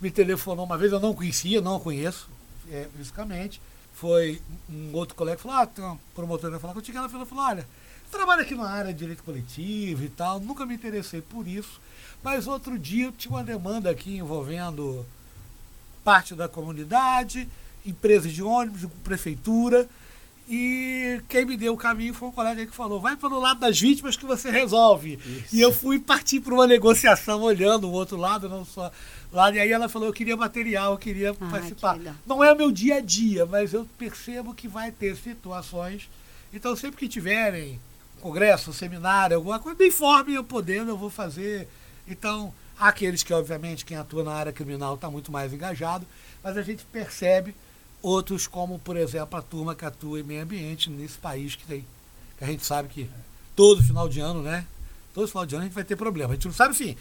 me 0.00 0.10
telefonou 0.10 0.64
uma 0.64 0.76
vez, 0.76 0.90
eu 0.90 1.00
não 1.00 1.14
conhecia, 1.14 1.60
não 1.60 1.78
conheço, 1.78 2.28
é, 2.70 2.88
fisicamente, 2.96 3.60
foi 4.02 4.42
um 4.68 4.92
outro 4.94 5.14
colega 5.14 5.36
que 5.36 5.44
falou, 5.44 5.58
ah, 5.58 5.64
tem 5.64 5.84
uma 5.84 5.96
promotora 6.12 6.58
falar 6.58 6.74
contigo, 6.74 6.98
ela 6.98 7.08
falou, 7.08 7.24
falou 7.24 7.44
olha, 7.44 7.64
trabalho 8.10 8.42
aqui 8.42 8.52
na 8.52 8.68
área 8.68 8.92
de 8.92 8.98
direito 8.98 9.22
coletivo 9.22 10.02
e 10.02 10.08
tal, 10.08 10.40
nunca 10.40 10.66
me 10.66 10.74
interessei 10.74 11.22
por 11.22 11.46
isso, 11.46 11.80
mas 12.20 12.48
outro 12.48 12.76
dia 12.76 13.06
eu 13.06 13.12
tinha 13.12 13.32
uma 13.32 13.44
demanda 13.44 13.88
aqui 13.88 14.16
envolvendo 14.16 15.06
parte 16.02 16.34
da 16.34 16.48
comunidade, 16.48 17.48
empresas 17.86 18.32
de 18.32 18.42
ônibus, 18.42 18.90
prefeitura, 19.04 19.88
e 20.48 21.20
quem 21.28 21.44
me 21.44 21.56
deu 21.56 21.72
o 21.72 21.76
caminho 21.76 22.12
foi 22.12 22.28
um 22.28 22.32
colega 22.32 22.66
que 22.66 22.74
falou: 22.74 23.00
vai 23.00 23.16
pelo 23.16 23.38
lado 23.38 23.60
das 23.60 23.78
vítimas 23.78 24.16
que 24.16 24.26
você 24.26 24.50
resolve. 24.50 25.18
Isso. 25.24 25.54
E 25.56 25.60
eu 25.60 25.72
fui 25.72 25.98
partir 25.98 26.40
para 26.40 26.52
uma 26.52 26.66
negociação 26.66 27.42
olhando 27.42 27.88
o 27.88 27.92
outro 27.92 28.16
lado, 28.16 28.48
não 28.48 28.64
só 28.64 28.90
lá. 29.32 29.50
E 29.52 29.60
aí 29.60 29.70
ela 29.70 29.88
falou: 29.88 30.08
eu 30.08 30.12
queria 30.12 30.36
material, 30.36 30.92
eu 30.92 30.98
queria 30.98 31.30
ah, 31.30 31.50
participar. 31.50 31.98
Que 31.98 32.10
não 32.26 32.42
é 32.42 32.52
o 32.52 32.56
meu 32.56 32.72
dia 32.72 32.96
a 32.96 33.00
dia, 33.00 33.46
mas 33.46 33.72
eu 33.72 33.86
percebo 33.96 34.52
que 34.52 34.66
vai 34.66 34.90
ter 34.90 35.16
situações. 35.16 36.08
Então, 36.52 36.76
sempre 36.76 36.98
que 36.98 37.08
tiverem 37.08 37.80
congresso, 38.20 38.72
seminário, 38.72 39.36
alguma 39.36 39.58
coisa, 39.58 39.78
me 39.78 39.88
informem, 39.88 40.34
eu 40.34 40.44
podendo, 40.44 40.90
eu 40.90 40.96
vou 40.96 41.10
fazer. 41.10 41.68
Então, 42.06 42.52
há 42.78 42.88
aqueles 42.88 43.22
que, 43.22 43.32
obviamente, 43.32 43.84
quem 43.84 43.96
atua 43.96 44.22
na 44.22 44.32
área 44.32 44.52
criminal 44.52 44.96
está 44.96 45.10
muito 45.10 45.32
mais 45.32 45.52
engajado, 45.52 46.06
mas 46.42 46.56
a 46.56 46.62
gente 46.62 46.84
percebe 46.84 47.54
outros, 48.02 48.46
como, 48.46 48.78
por 48.78 48.96
exemplo, 48.96 49.38
a 49.38 49.42
turma 49.42 49.74
que 49.74 49.84
atua 49.84 50.20
em 50.20 50.22
meio 50.22 50.42
ambiente 50.42 50.90
nesse 50.90 51.18
país 51.18 51.54
que 51.54 51.64
tem. 51.64 51.84
Que 52.36 52.44
a 52.44 52.46
gente 52.46 52.66
sabe 52.66 52.88
que 52.88 53.08
todo 53.54 53.82
final 53.82 54.08
de 54.08 54.20
ano, 54.20 54.42
né? 54.42 54.66
Todo 55.14 55.28
final 55.28 55.44
de 55.44 55.54
ano 55.54 55.62
a 55.62 55.66
gente 55.66 55.74
vai 55.74 55.84
ter 55.84 55.94
problema. 55.94 56.32
A 56.32 56.34
gente 56.34 56.46
não 56.46 56.54
sabe 56.54 56.74
sim. 56.74 56.96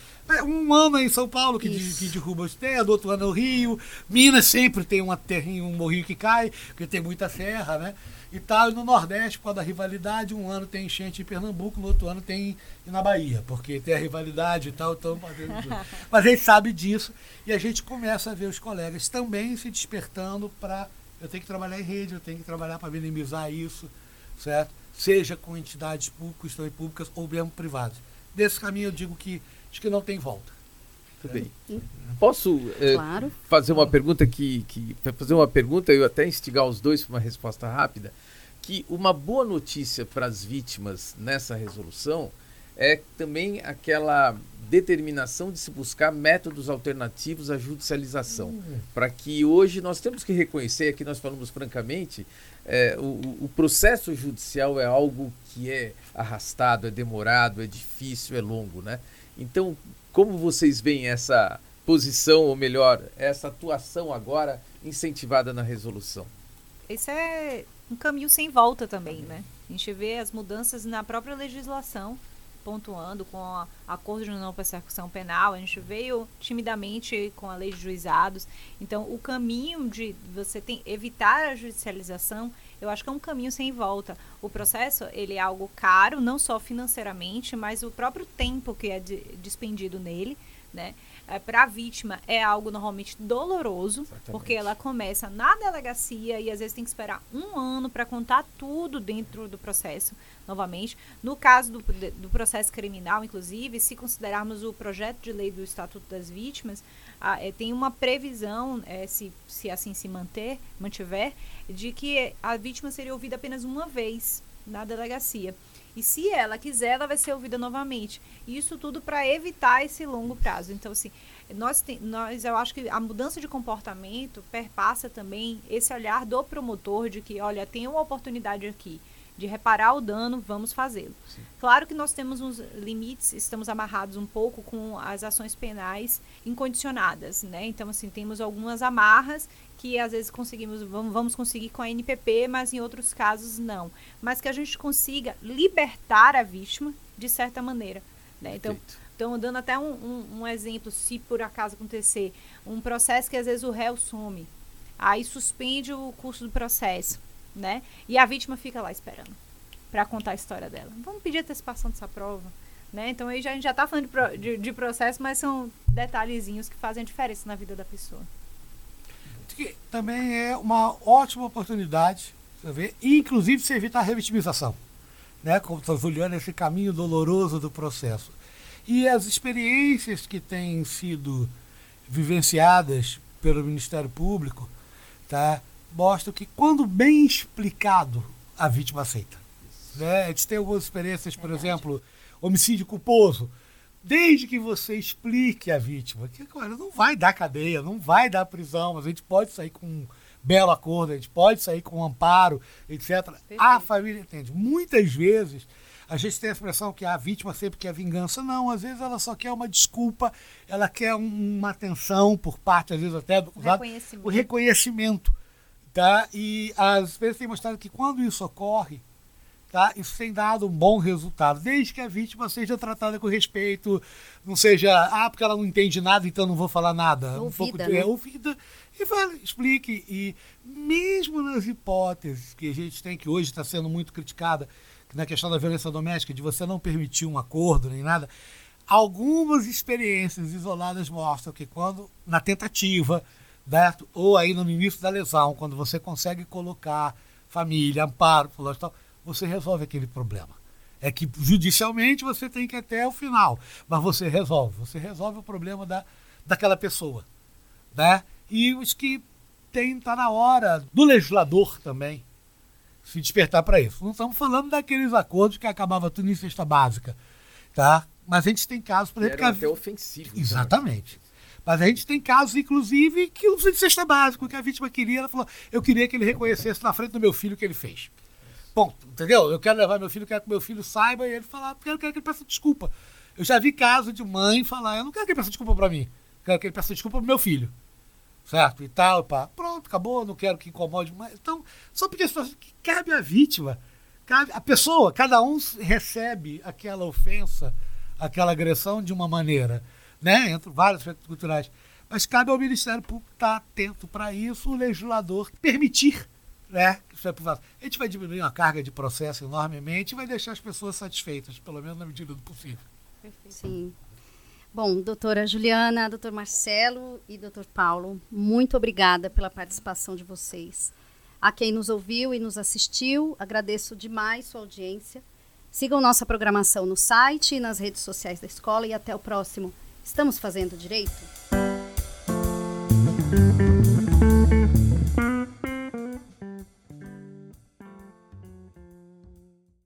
Um 0.45 0.73
ano 0.73 0.99
em 0.99 1.07
São 1.07 1.27
Paulo 1.27 1.57
que, 1.57 1.69
de, 1.69 1.93
que 1.95 2.07
derruba 2.09 2.43
os 2.43 2.53
terra, 2.53 2.83
do 2.83 2.91
outro 2.91 3.09
ano 3.09 3.27
no 3.27 3.31
Rio. 3.31 3.79
Minas 4.09 4.45
sempre 4.45 4.83
tem 4.83 5.01
uma 5.01 5.15
terrinha, 5.15 5.63
um 5.63 5.73
morrinho 5.73 6.03
que 6.03 6.15
cai, 6.15 6.51
porque 6.67 6.85
tem 6.85 7.01
muita 7.01 7.29
serra, 7.29 7.77
né? 7.77 7.95
E 8.31 8.39
tal, 8.39 8.69
e 8.69 8.73
no 8.73 8.83
Nordeste, 8.83 9.37
por 9.37 9.45
causa 9.45 9.57
da 9.57 9.61
rivalidade, 9.61 10.33
um 10.33 10.49
ano 10.49 10.65
tem 10.65 10.85
enchente 10.85 11.21
em 11.21 11.25
Pernambuco, 11.25 11.79
no 11.79 11.87
outro 11.87 12.07
ano 12.07 12.21
tem 12.21 12.55
na 12.85 13.01
Bahia, 13.01 13.43
porque 13.45 13.79
tem 13.79 13.93
a 13.93 13.97
rivalidade 13.97 14.69
e 14.69 14.71
tal, 14.71 14.93
então 14.93 15.19
Mas 16.09 16.25
a 16.25 16.29
gente 16.29 16.41
sabe 16.41 16.71
disso 16.71 17.13
e 17.45 17.51
a 17.51 17.57
gente 17.57 17.83
começa 17.83 18.31
a 18.31 18.33
ver 18.33 18.45
os 18.45 18.57
colegas 18.57 19.09
também 19.09 19.57
se 19.57 19.69
despertando 19.69 20.49
para 20.61 20.87
eu 21.19 21.27
tenho 21.27 21.41
que 21.41 21.47
trabalhar 21.47 21.79
em 21.79 21.83
rede, 21.83 22.13
eu 22.13 22.19
tenho 22.19 22.37
que 22.37 22.43
trabalhar 22.43 22.79
para 22.79 22.89
minimizar 22.89 23.51
isso, 23.51 23.87
certo? 24.39 24.73
seja 24.93 25.35
com 25.35 25.57
entidades 25.57 26.09
públicas, 26.09 26.71
públicas 26.71 27.11
ou 27.15 27.27
mesmo 27.27 27.49
privadas. 27.49 27.97
Desse 28.35 28.59
caminho 28.59 28.87
eu 28.87 28.91
digo 28.91 29.15
que 29.15 29.41
acho 29.71 29.81
que 29.81 29.89
não 29.89 30.01
tem 30.01 30.19
volta. 30.19 30.51
Tudo 31.21 31.33
bem. 31.33 31.51
Posso 32.19 32.59
é, 32.79 32.93
claro. 32.93 33.31
fazer 33.47 33.73
uma 33.73 33.87
pergunta 33.87 34.25
que, 34.27 34.63
que 34.67 34.95
fazer 35.17 35.33
uma 35.33 35.47
pergunta 35.47 35.93
e 35.93 36.03
até 36.03 36.27
instigar 36.27 36.65
os 36.65 36.79
dois 36.79 37.03
para 37.03 37.15
uma 37.15 37.19
resposta 37.19 37.67
rápida, 37.67 38.13
que 38.61 38.85
uma 38.89 39.11
boa 39.11 39.43
notícia 39.43 40.05
para 40.05 40.25
as 40.25 40.43
vítimas 40.43 41.15
nessa 41.17 41.55
resolução 41.55 42.31
é 42.77 42.99
também 43.17 43.59
aquela 43.61 44.35
determinação 44.69 45.51
de 45.51 45.59
se 45.59 45.69
buscar 45.69 46.11
métodos 46.11 46.69
alternativos 46.69 47.51
à 47.51 47.57
judicialização, 47.57 48.49
uhum. 48.49 48.79
para 48.93 49.09
que 49.09 49.43
hoje 49.43 49.81
nós 49.81 49.99
temos 49.99 50.23
que 50.23 50.31
reconhecer, 50.31 50.87
aqui 50.87 51.03
nós 51.03 51.19
falamos 51.19 51.49
francamente, 51.49 52.25
é, 52.65 52.95
o, 52.97 53.19
o, 53.41 53.49
processo 53.53 54.15
judicial 54.15 54.79
é 54.79 54.85
algo 54.85 55.33
que 55.49 55.69
é 55.69 55.91
arrastado, 56.15 56.87
é 56.87 56.91
demorado, 56.91 57.61
é 57.61 57.67
difícil, 57.67 58.37
é 58.37 58.41
longo, 58.41 58.81
né? 58.81 58.99
Então, 59.37 59.75
como 60.11 60.37
vocês 60.37 60.81
veem 60.81 61.07
essa 61.07 61.59
posição, 61.85 62.43
ou 62.43 62.55
melhor, 62.55 63.01
essa 63.17 63.47
atuação 63.47 64.13
agora 64.13 64.61
incentivada 64.83 65.53
na 65.53 65.61
resolução? 65.61 66.25
Esse 66.87 67.11
é 67.11 67.65
um 67.89 67.95
caminho 67.95 68.29
sem 68.29 68.49
volta 68.49 68.87
também, 68.87 69.21
né? 69.21 69.43
A 69.69 69.71
gente 69.71 69.91
vê 69.93 70.17
as 70.17 70.31
mudanças 70.31 70.85
na 70.85 71.03
própria 71.03 71.35
legislação 71.35 72.17
pontuando 72.63 73.25
com 73.25 73.37
a 73.37 73.67
acordo 73.87 74.23
de 74.25 74.31
não 74.31 74.53
persecução 74.53 75.09
penal, 75.09 75.53
a 75.53 75.57
gente 75.57 75.79
veio 75.79 76.27
timidamente 76.39 77.33
com 77.35 77.49
a 77.49 77.55
lei 77.55 77.71
de 77.71 77.79
juizados. 77.79 78.47
Então, 78.79 79.03
o 79.03 79.17
caminho 79.17 79.89
de 79.89 80.15
você 80.33 80.61
tem, 80.61 80.81
evitar 80.85 81.49
a 81.49 81.55
judicialização, 81.55 82.51
eu 82.79 82.89
acho 82.89 83.03
que 83.03 83.09
é 83.09 83.13
um 83.13 83.19
caminho 83.19 83.51
sem 83.51 83.71
volta. 83.71 84.17
O 84.41 84.49
processo, 84.49 85.05
ele 85.13 85.35
é 85.35 85.39
algo 85.39 85.69
caro, 85.75 86.19
não 86.19 86.39
só 86.39 86.59
financeiramente, 86.59 87.55
mas 87.55 87.83
o 87.83 87.91
próprio 87.91 88.25
tempo 88.25 88.73
que 88.73 88.89
é 88.89 88.99
de, 88.99 89.17
despendido 89.37 89.99
nele. 89.99 90.37
né? 90.73 90.95
É, 91.27 91.39
para 91.39 91.63
a 91.63 91.65
vítima 91.65 92.19
é 92.27 92.43
algo 92.43 92.71
normalmente 92.71 93.15
doloroso, 93.19 94.01
Exatamente. 94.01 94.31
porque 94.31 94.53
ela 94.53 94.75
começa 94.75 95.29
na 95.29 95.55
delegacia 95.55 96.39
e 96.41 96.49
às 96.51 96.59
vezes 96.59 96.73
tem 96.73 96.83
que 96.83 96.89
esperar 96.89 97.21
um 97.33 97.57
ano 97.57 97.89
para 97.89 98.05
contar 98.05 98.45
tudo 98.57 98.99
dentro 98.99 99.47
do 99.47 99.57
processo 99.57 100.13
novamente. 100.47 100.97
No 101.21 101.35
caso 101.35 101.71
do, 101.71 101.79
do 101.79 102.29
processo 102.29 102.71
criminal, 102.71 103.23
inclusive, 103.23 103.79
se 103.79 103.95
considerarmos 103.95 104.63
o 104.63 104.73
projeto 104.73 105.19
de 105.21 105.31
lei 105.31 105.51
do 105.51 105.63
Estatuto 105.63 106.05
das 106.09 106.29
Vítimas, 106.29 106.83
é, 107.39 107.51
tem 107.51 107.71
uma 107.71 107.91
previsão, 107.91 108.81
é, 108.85 109.05
se, 109.07 109.31
se 109.47 109.69
assim 109.69 109.93
se 109.93 110.07
manter, 110.07 110.59
mantiver, 110.79 111.33
de 111.69 111.91
que 111.93 112.33
a 112.41 112.57
vítima 112.57 112.91
seria 112.91 113.13
ouvida 113.13 113.35
apenas 113.35 113.63
uma 113.63 113.87
vez 113.87 114.30
na 114.65 114.85
delegacia. 114.85 115.55
E 115.95 116.01
se 116.01 116.29
ela 116.29 116.57
quiser, 116.57 116.91
ela 116.91 117.07
vai 117.07 117.17
ser 117.17 117.33
ouvida 117.33 117.57
novamente. 117.57 118.21
Isso 118.47 118.77
tudo 118.77 119.01
para 119.01 119.27
evitar 119.27 119.83
esse 119.83 120.05
longo 120.05 120.35
prazo. 120.35 120.71
Então, 120.71 120.93
assim, 120.93 121.11
nós, 121.53 121.81
tem, 121.81 121.99
nós, 121.99 122.45
eu 122.45 122.55
acho 122.55 122.73
que 122.73 122.87
a 122.87 122.99
mudança 122.99 123.41
de 123.41 123.47
comportamento 123.47 124.43
perpassa 124.49 125.09
também 125.09 125.61
esse 125.69 125.93
olhar 125.93 126.25
do 126.25 126.43
promotor 126.43 127.09
de 127.09 127.21
que, 127.21 127.41
olha, 127.41 127.65
tem 127.65 127.87
uma 127.87 127.99
oportunidade 127.99 128.65
aqui 128.65 129.01
de 129.41 129.47
reparar 129.47 129.93
o 129.93 130.01
dano, 130.01 130.39
vamos 130.39 130.71
fazê-lo. 130.71 131.15
Claro 131.59 131.87
que 131.87 131.95
nós 131.95 132.13
temos 132.13 132.41
uns 132.41 132.59
limites, 132.75 133.33
estamos 133.33 133.67
amarrados 133.67 134.15
um 134.15 134.25
pouco 134.25 134.61
com 134.61 134.99
as 134.99 135.23
ações 135.23 135.55
penais 135.55 136.21
incondicionadas, 136.45 137.41
né? 137.41 137.65
Então, 137.65 137.89
assim, 137.89 138.09
temos 138.09 138.39
algumas 138.39 138.83
amarras 138.83 139.49
que 139.79 139.97
às 139.97 140.11
vezes 140.11 140.29
conseguimos, 140.29 140.83
vamos, 140.83 141.33
conseguir 141.33 141.69
com 141.69 141.81
a 141.81 141.89
NPP, 141.89 142.47
mas 142.47 142.71
em 142.71 142.79
outros 142.79 143.15
casos 143.15 143.57
não. 143.57 143.91
Mas 144.21 144.39
que 144.39 144.47
a 144.47 144.53
gente 144.53 144.77
consiga 144.77 145.35
libertar 145.41 146.35
a 146.35 146.43
vítima 146.43 146.93
de 147.17 147.27
certa 147.27 147.63
maneira. 147.63 148.03
Né? 148.39 148.57
Então, 148.57 148.77
então, 149.15 149.39
dando 149.39 149.57
até 149.57 149.77
um, 149.77 149.91
um, 149.91 150.39
um, 150.39 150.47
exemplo, 150.47 150.91
se 150.91 151.17
por 151.17 151.41
acaso 151.41 151.75
acontecer 151.75 152.31
um 152.65 152.79
processo 152.79 153.29
que 153.29 153.37
às 153.37 153.45
vezes 153.45 153.63
o 153.63 153.71
réu 153.71 153.97
some, 153.97 154.47
aí 154.97 155.23
suspende 155.23 155.93
o 155.93 156.11
curso 156.17 156.45
do 156.45 156.51
processo, 156.51 157.19
né? 157.55 157.81
E 158.07 158.17
a 158.17 158.25
vítima 158.25 158.57
fica 158.57 158.81
lá 158.81 158.91
esperando 158.91 159.35
para 159.91 160.05
contar 160.05 160.31
a 160.31 160.35
história 160.35 160.69
dela. 160.69 160.91
Vamos 161.03 161.21
pedir 161.21 161.39
antecipação 161.39 161.91
dessa 161.91 162.07
prova, 162.07 162.51
né? 162.91 163.09
Então 163.09 163.27
aí 163.27 163.41
já, 163.41 163.51
a 163.51 163.53
gente 163.53 163.63
já 163.63 163.71
está 163.71 163.87
falando 163.87 164.09
de, 164.09 164.37
de, 164.37 164.57
de 164.57 164.73
processo, 164.73 165.21
mas 165.21 165.37
são 165.37 165.71
detalhezinhos 165.87 166.69
que 166.69 166.75
fazem 166.75 167.03
diferença 167.03 167.43
na 167.45 167.55
vida 167.55 167.75
da 167.75 167.85
pessoa 167.85 168.21
que 169.63 169.75
também 169.89 170.37
é 170.37 170.57
uma 170.57 170.95
ótima 171.05 171.45
oportunidade, 171.45 172.33
ver, 172.63 172.95
e 173.01 173.17
inclusive 173.17 173.61
se 173.61 173.73
evitar 173.73 173.99
a 173.99 174.03
revitimização, 174.03 174.75
né? 175.43 175.59
como 175.59 175.79
está 175.79 175.93
olhando 175.93 176.35
esse 176.35 176.51
caminho 176.51 176.93
doloroso 176.93 177.59
do 177.59 177.69
processo. 177.69 178.31
E 178.87 179.07
as 179.07 179.25
experiências 179.25 180.25
que 180.25 180.39
têm 180.39 180.83
sido 180.83 181.47
vivenciadas 182.07 183.19
pelo 183.41 183.63
Ministério 183.63 184.09
Público 184.09 184.67
tá, 185.29 185.61
mostram 185.95 186.33
que, 186.33 186.45
quando 186.45 186.85
bem 186.85 187.25
explicado, 187.25 188.23
a 188.57 188.67
vítima 188.67 189.01
aceita. 189.01 189.37
Né? 189.95 190.23
A 190.23 190.27
gente 190.27 190.47
tem 190.47 190.57
algumas 190.57 190.83
experiências, 190.83 191.35
por 191.35 191.51
exemplo, 191.51 192.01
homicídio 192.41 192.85
culposo 192.85 193.49
Desde 194.03 194.47
que 194.47 194.57
você 194.57 194.95
explique 194.95 195.69
a 195.69 195.77
vítima 195.77 196.27
que 196.27 196.45
olha, 196.55 196.69
não 196.69 196.89
vai 196.89 197.15
dar 197.15 197.33
cadeia, 197.33 197.83
não 197.83 197.99
vai 197.99 198.29
dar 198.29 198.45
prisão, 198.45 198.95
mas 198.95 199.05
a 199.05 199.09
gente 199.09 199.21
pode 199.21 199.51
sair 199.51 199.69
com 199.69 199.85
um 199.85 200.07
belo 200.41 200.71
acordo, 200.71 201.11
a 201.11 201.15
gente 201.15 201.29
pode 201.29 201.61
sair 201.61 201.83
com 201.83 201.99
um 201.99 202.03
amparo, 202.03 202.59
etc. 202.89 203.23
Perfeito. 203.23 203.61
A 203.61 203.79
família 203.79 204.19
entende. 204.19 204.51
Muitas 204.51 205.13
vezes 205.13 205.67
a 206.09 206.17
gente 206.17 206.39
tem 206.39 206.49
a 206.49 206.53
expressão 206.53 206.91
que 206.91 207.05
a 207.05 207.15
vítima 207.15 207.53
sempre 207.53 207.77
quer 207.77 207.93
vingança. 207.93 208.41
Não, 208.41 208.71
às 208.71 208.81
vezes 208.81 208.99
ela 208.99 209.19
só 209.19 209.35
quer 209.35 209.51
uma 209.51 209.69
desculpa, 209.69 210.33
ela 210.67 210.89
quer 210.89 211.13
uma 211.13 211.69
atenção 211.69 212.35
por 212.35 212.57
parte, 212.57 212.95
às 212.95 212.99
vezes 212.99 213.15
até 213.15 213.39
do 213.39 213.51
reconhecimento. 213.51 214.27
o 214.27 214.31
reconhecimento. 214.31 215.40
Tá? 215.93 216.27
E 216.33 216.73
as 216.77 217.17
vezes 217.17 217.37
têm 217.37 217.47
mostrado 217.47 217.77
que 217.77 217.89
quando 217.89 218.23
isso 218.23 218.43
ocorre, 218.45 219.01
Tá? 219.71 219.93
Isso 219.95 220.17
tem 220.17 220.33
dado 220.33 220.67
um 220.67 220.69
bom 220.69 220.97
resultado, 220.97 221.61
desde 221.61 221.93
que 221.93 222.01
a 222.01 222.07
vítima 222.09 222.49
seja 222.49 222.77
tratada 222.77 223.17
com 223.17 223.27
respeito, 223.27 224.01
não 224.45 224.53
seja, 224.53 224.91
ah, 225.05 225.29
porque 225.29 225.45
ela 225.45 225.55
não 225.55 225.65
entende 225.65 226.01
nada, 226.01 226.27
então 226.27 226.45
não 226.45 226.57
vou 226.57 226.67
falar 226.67 226.93
nada. 226.93 227.39
Ouvida, 227.39 227.45
um 227.45 227.51
pouco 227.51 227.77
de, 227.77 227.87
né? 227.87 227.99
é, 227.99 228.05
ouvida 228.05 228.57
e 228.99 229.05
fala, 229.05 229.33
explique. 229.35 230.03
E 230.09 230.35
mesmo 230.65 231.41
nas 231.41 231.65
hipóteses 231.65 232.53
que 232.53 232.69
a 232.69 232.75
gente 232.75 233.01
tem, 233.01 233.17
que 233.17 233.29
hoje 233.29 233.49
está 233.49 233.63
sendo 233.63 233.87
muito 233.87 234.11
criticada, 234.11 234.67
na 235.13 235.25
questão 235.25 235.49
da 235.49 235.57
violência 235.57 235.89
doméstica, 235.89 236.33
de 236.33 236.41
você 236.41 236.65
não 236.65 236.77
permitir 236.77 237.25
um 237.25 237.37
acordo 237.37 237.89
nem 237.89 238.03
nada, 238.03 238.27
algumas 238.85 239.67
experiências 239.67 240.51
isoladas 240.51 241.09
mostram 241.09 241.53
que 241.53 241.65
quando, 241.65 242.11
na 242.27 242.41
tentativa, 242.41 243.23
certo? 243.69 244.07
ou 244.13 244.37
aí 244.37 244.53
no 244.53 244.69
início 244.69 245.01
da 245.01 245.09
lesão, 245.09 245.55
quando 245.55 245.75
você 245.75 245.99
consegue 245.99 246.45
colocar 246.45 247.15
família, 247.47 248.05
amparo, 248.05 248.49
tal, 248.79 248.93
você 249.25 249.45
resolve 249.45 249.83
aquele 249.83 250.07
problema. 250.07 250.61
É 250.99 251.11
que 251.11 251.29
judicialmente 251.39 252.23
você 252.23 252.49
tem 252.49 252.67
que 252.67 252.75
ir 252.75 252.79
até 252.79 253.07
o 253.07 253.11
final, 253.11 253.59
mas 253.87 254.01
você 254.01 254.27
resolve. 254.27 254.77
Você 254.79 254.99
resolve 254.99 255.39
o 255.39 255.43
problema 255.43 255.85
da, 255.85 256.05
daquela 256.45 256.77
pessoa. 256.77 257.25
Né? 257.95 258.23
E 258.49 258.73
os 258.75 258.93
que 258.93 259.23
tem, 259.71 259.97
está 259.97 260.15
na 260.15 260.29
hora 260.29 260.85
do 260.93 261.03
legislador 261.03 261.79
também 261.79 262.23
se 263.03 263.19
despertar 263.19 263.63
para 263.63 263.79
isso. 263.79 264.03
Não 264.03 264.11
estamos 264.11 264.37
falando 264.37 264.69
daqueles 264.69 265.13
acordos 265.13 265.57
que 265.57 265.67
acabava 265.67 266.09
tudo 266.09 266.29
em 266.29 266.35
cesta 266.35 266.63
básica. 266.63 267.15
Tá? 267.73 268.05
Mas 268.27 268.45
a 268.45 268.49
gente 268.49 268.67
tem 268.67 268.81
casos, 268.81 269.11
por 269.11 269.23
exemplo. 269.23 269.39
Que 269.39 269.43
até 269.43 269.67
ofensivos. 269.67 270.33
Né? 270.33 270.39
Exatamente. 270.39 271.19
Mas 271.65 271.81
a 271.81 271.85
gente 271.85 272.05
tem 272.05 272.19
casos, 272.19 272.55
inclusive, 272.55 273.29
que 273.29 273.45
não 273.47 273.53
precisa 273.53 273.73
de 273.73 273.79
cesta 273.79 274.03
básica, 274.03 274.47
que 274.47 274.55
a 274.55 274.61
vítima 274.61 274.89
queria, 274.89 275.19
ela 275.19 275.29
falou, 275.29 275.47
eu 275.71 275.81
queria 275.81 276.07
que 276.07 276.15
ele 276.15 276.25
reconhecesse 276.25 276.83
na 276.83 276.91
frente 276.91 277.11
do 277.11 277.19
meu 277.19 277.31
filho 277.31 277.53
o 277.53 277.57
que 277.57 277.65
ele 277.65 277.73
fez. 277.73 278.09
Ponto. 278.73 279.07
Entendeu? 279.07 279.51
Eu 279.51 279.59
quero 279.59 279.77
levar 279.77 279.99
meu 279.99 280.09
filho, 280.09 280.25
quero 280.25 280.41
que 280.41 280.49
meu 280.49 280.61
filho 280.61 280.83
saiba 280.83 281.27
e 281.27 281.33
ele 281.33 281.45
falar, 281.45 281.75
porque 281.75 281.89
eu 281.89 281.99
quero 281.99 282.13
que 282.13 282.19
ele 282.19 282.25
peça 282.25 282.43
desculpa. 282.43 282.91
Eu 283.37 283.43
já 283.43 283.59
vi 283.59 283.71
caso 283.71 284.11
de 284.11 284.23
mãe 284.23 284.63
falar, 284.63 284.97
eu 284.97 285.03
não 285.03 285.11
quero 285.11 285.25
que 285.25 285.31
ele 285.31 285.37
peça 285.37 285.49
desculpa 285.49 285.75
para 285.75 285.89
mim. 285.89 286.03
Eu 286.03 286.45
quero 286.45 286.59
que 286.59 286.67
ele 286.67 286.73
peça 286.73 286.93
desculpa 286.93 287.17
pro 287.17 287.27
meu 287.27 287.37
filho. 287.37 287.71
Certo? 288.43 288.83
E 288.83 288.89
tal, 288.89 289.23
pá. 289.23 289.47
Pronto, 289.47 289.87
acabou, 289.87 290.25
não 290.25 290.35
quero 290.35 290.57
que 290.57 290.69
incomode 290.69 291.13
mais. 291.13 291.33
Então, 291.33 291.63
só 291.93 292.07
porque 292.09 292.27
que 292.27 292.73
cabe 292.81 293.13
à 293.13 293.21
vítima, 293.21 293.79
cabe 294.25 294.51
a 294.51 294.59
pessoa, 294.59 295.13
cada 295.13 295.41
um 295.41 295.57
recebe 295.79 296.61
aquela 296.63 297.05
ofensa, 297.05 297.73
aquela 298.19 298.51
agressão 298.51 299.01
de 299.01 299.13
uma 299.13 299.27
maneira, 299.27 299.83
né? 300.21 300.51
Entre 300.51 300.69
vários 300.69 301.01
aspectos 301.01 301.27
culturais. 301.27 301.71
Mas 302.09 302.25
cabe 302.25 302.51
ao 302.51 302.57
Ministério 302.57 303.01
Público 303.01 303.31
estar 303.33 303.55
atento 303.55 304.07
para 304.07 304.33
isso, 304.33 304.69
o 304.69 304.75
legislador 304.75 305.51
permitir 305.61 306.27
né? 306.71 307.01
A 307.79 307.83
gente 307.83 307.99
vai 307.99 308.07
diminuir 308.07 308.41
a 308.41 308.49
carga 308.49 308.81
de 308.81 308.89
processo 308.89 309.43
enormemente 309.43 310.13
e 310.13 310.15
vai 310.15 310.25
deixar 310.25 310.53
as 310.53 310.59
pessoas 310.59 310.95
satisfeitas, 310.95 311.59
pelo 311.59 311.81
menos 311.81 311.99
na 311.99 312.05
medida 312.05 312.33
do 312.33 312.41
possível. 312.41 312.79
Perfeito. 313.21 313.53
Sim. 313.53 313.93
Bom, 314.73 315.01
doutora 315.01 315.45
Juliana, 315.45 316.09
doutor 316.09 316.31
Marcelo 316.31 317.19
e 317.27 317.37
doutor 317.37 317.65
Paulo, 317.65 318.21
muito 318.31 318.77
obrigada 318.77 319.29
pela 319.29 319.49
participação 319.49 320.15
de 320.15 320.23
vocês. 320.23 320.93
A 321.41 321.51
quem 321.51 321.73
nos 321.73 321.89
ouviu 321.89 322.33
e 322.33 322.39
nos 322.39 322.57
assistiu, 322.57 323.35
agradeço 323.37 323.95
demais 323.95 324.45
sua 324.45 324.61
audiência. 324.61 325.21
Sigam 325.69 325.99
nossa 325.99 326.25
programação 326.25 326.85
no 326.85 326.95
site 326.95 327.55
e 327.55 327.59
nas 327.59 327.79
redes 327.79 328.01
sociais 328.01 328.39
da 328.39 328.47
escola 328.47 328.87
e 328.87 328.93
até 328.93 329.13
o 329.13 329.19
próximo. 329.19 329.73
Estamos 330.03 330.39
fazendo 330.39 330.75
direito? 330.75 331.11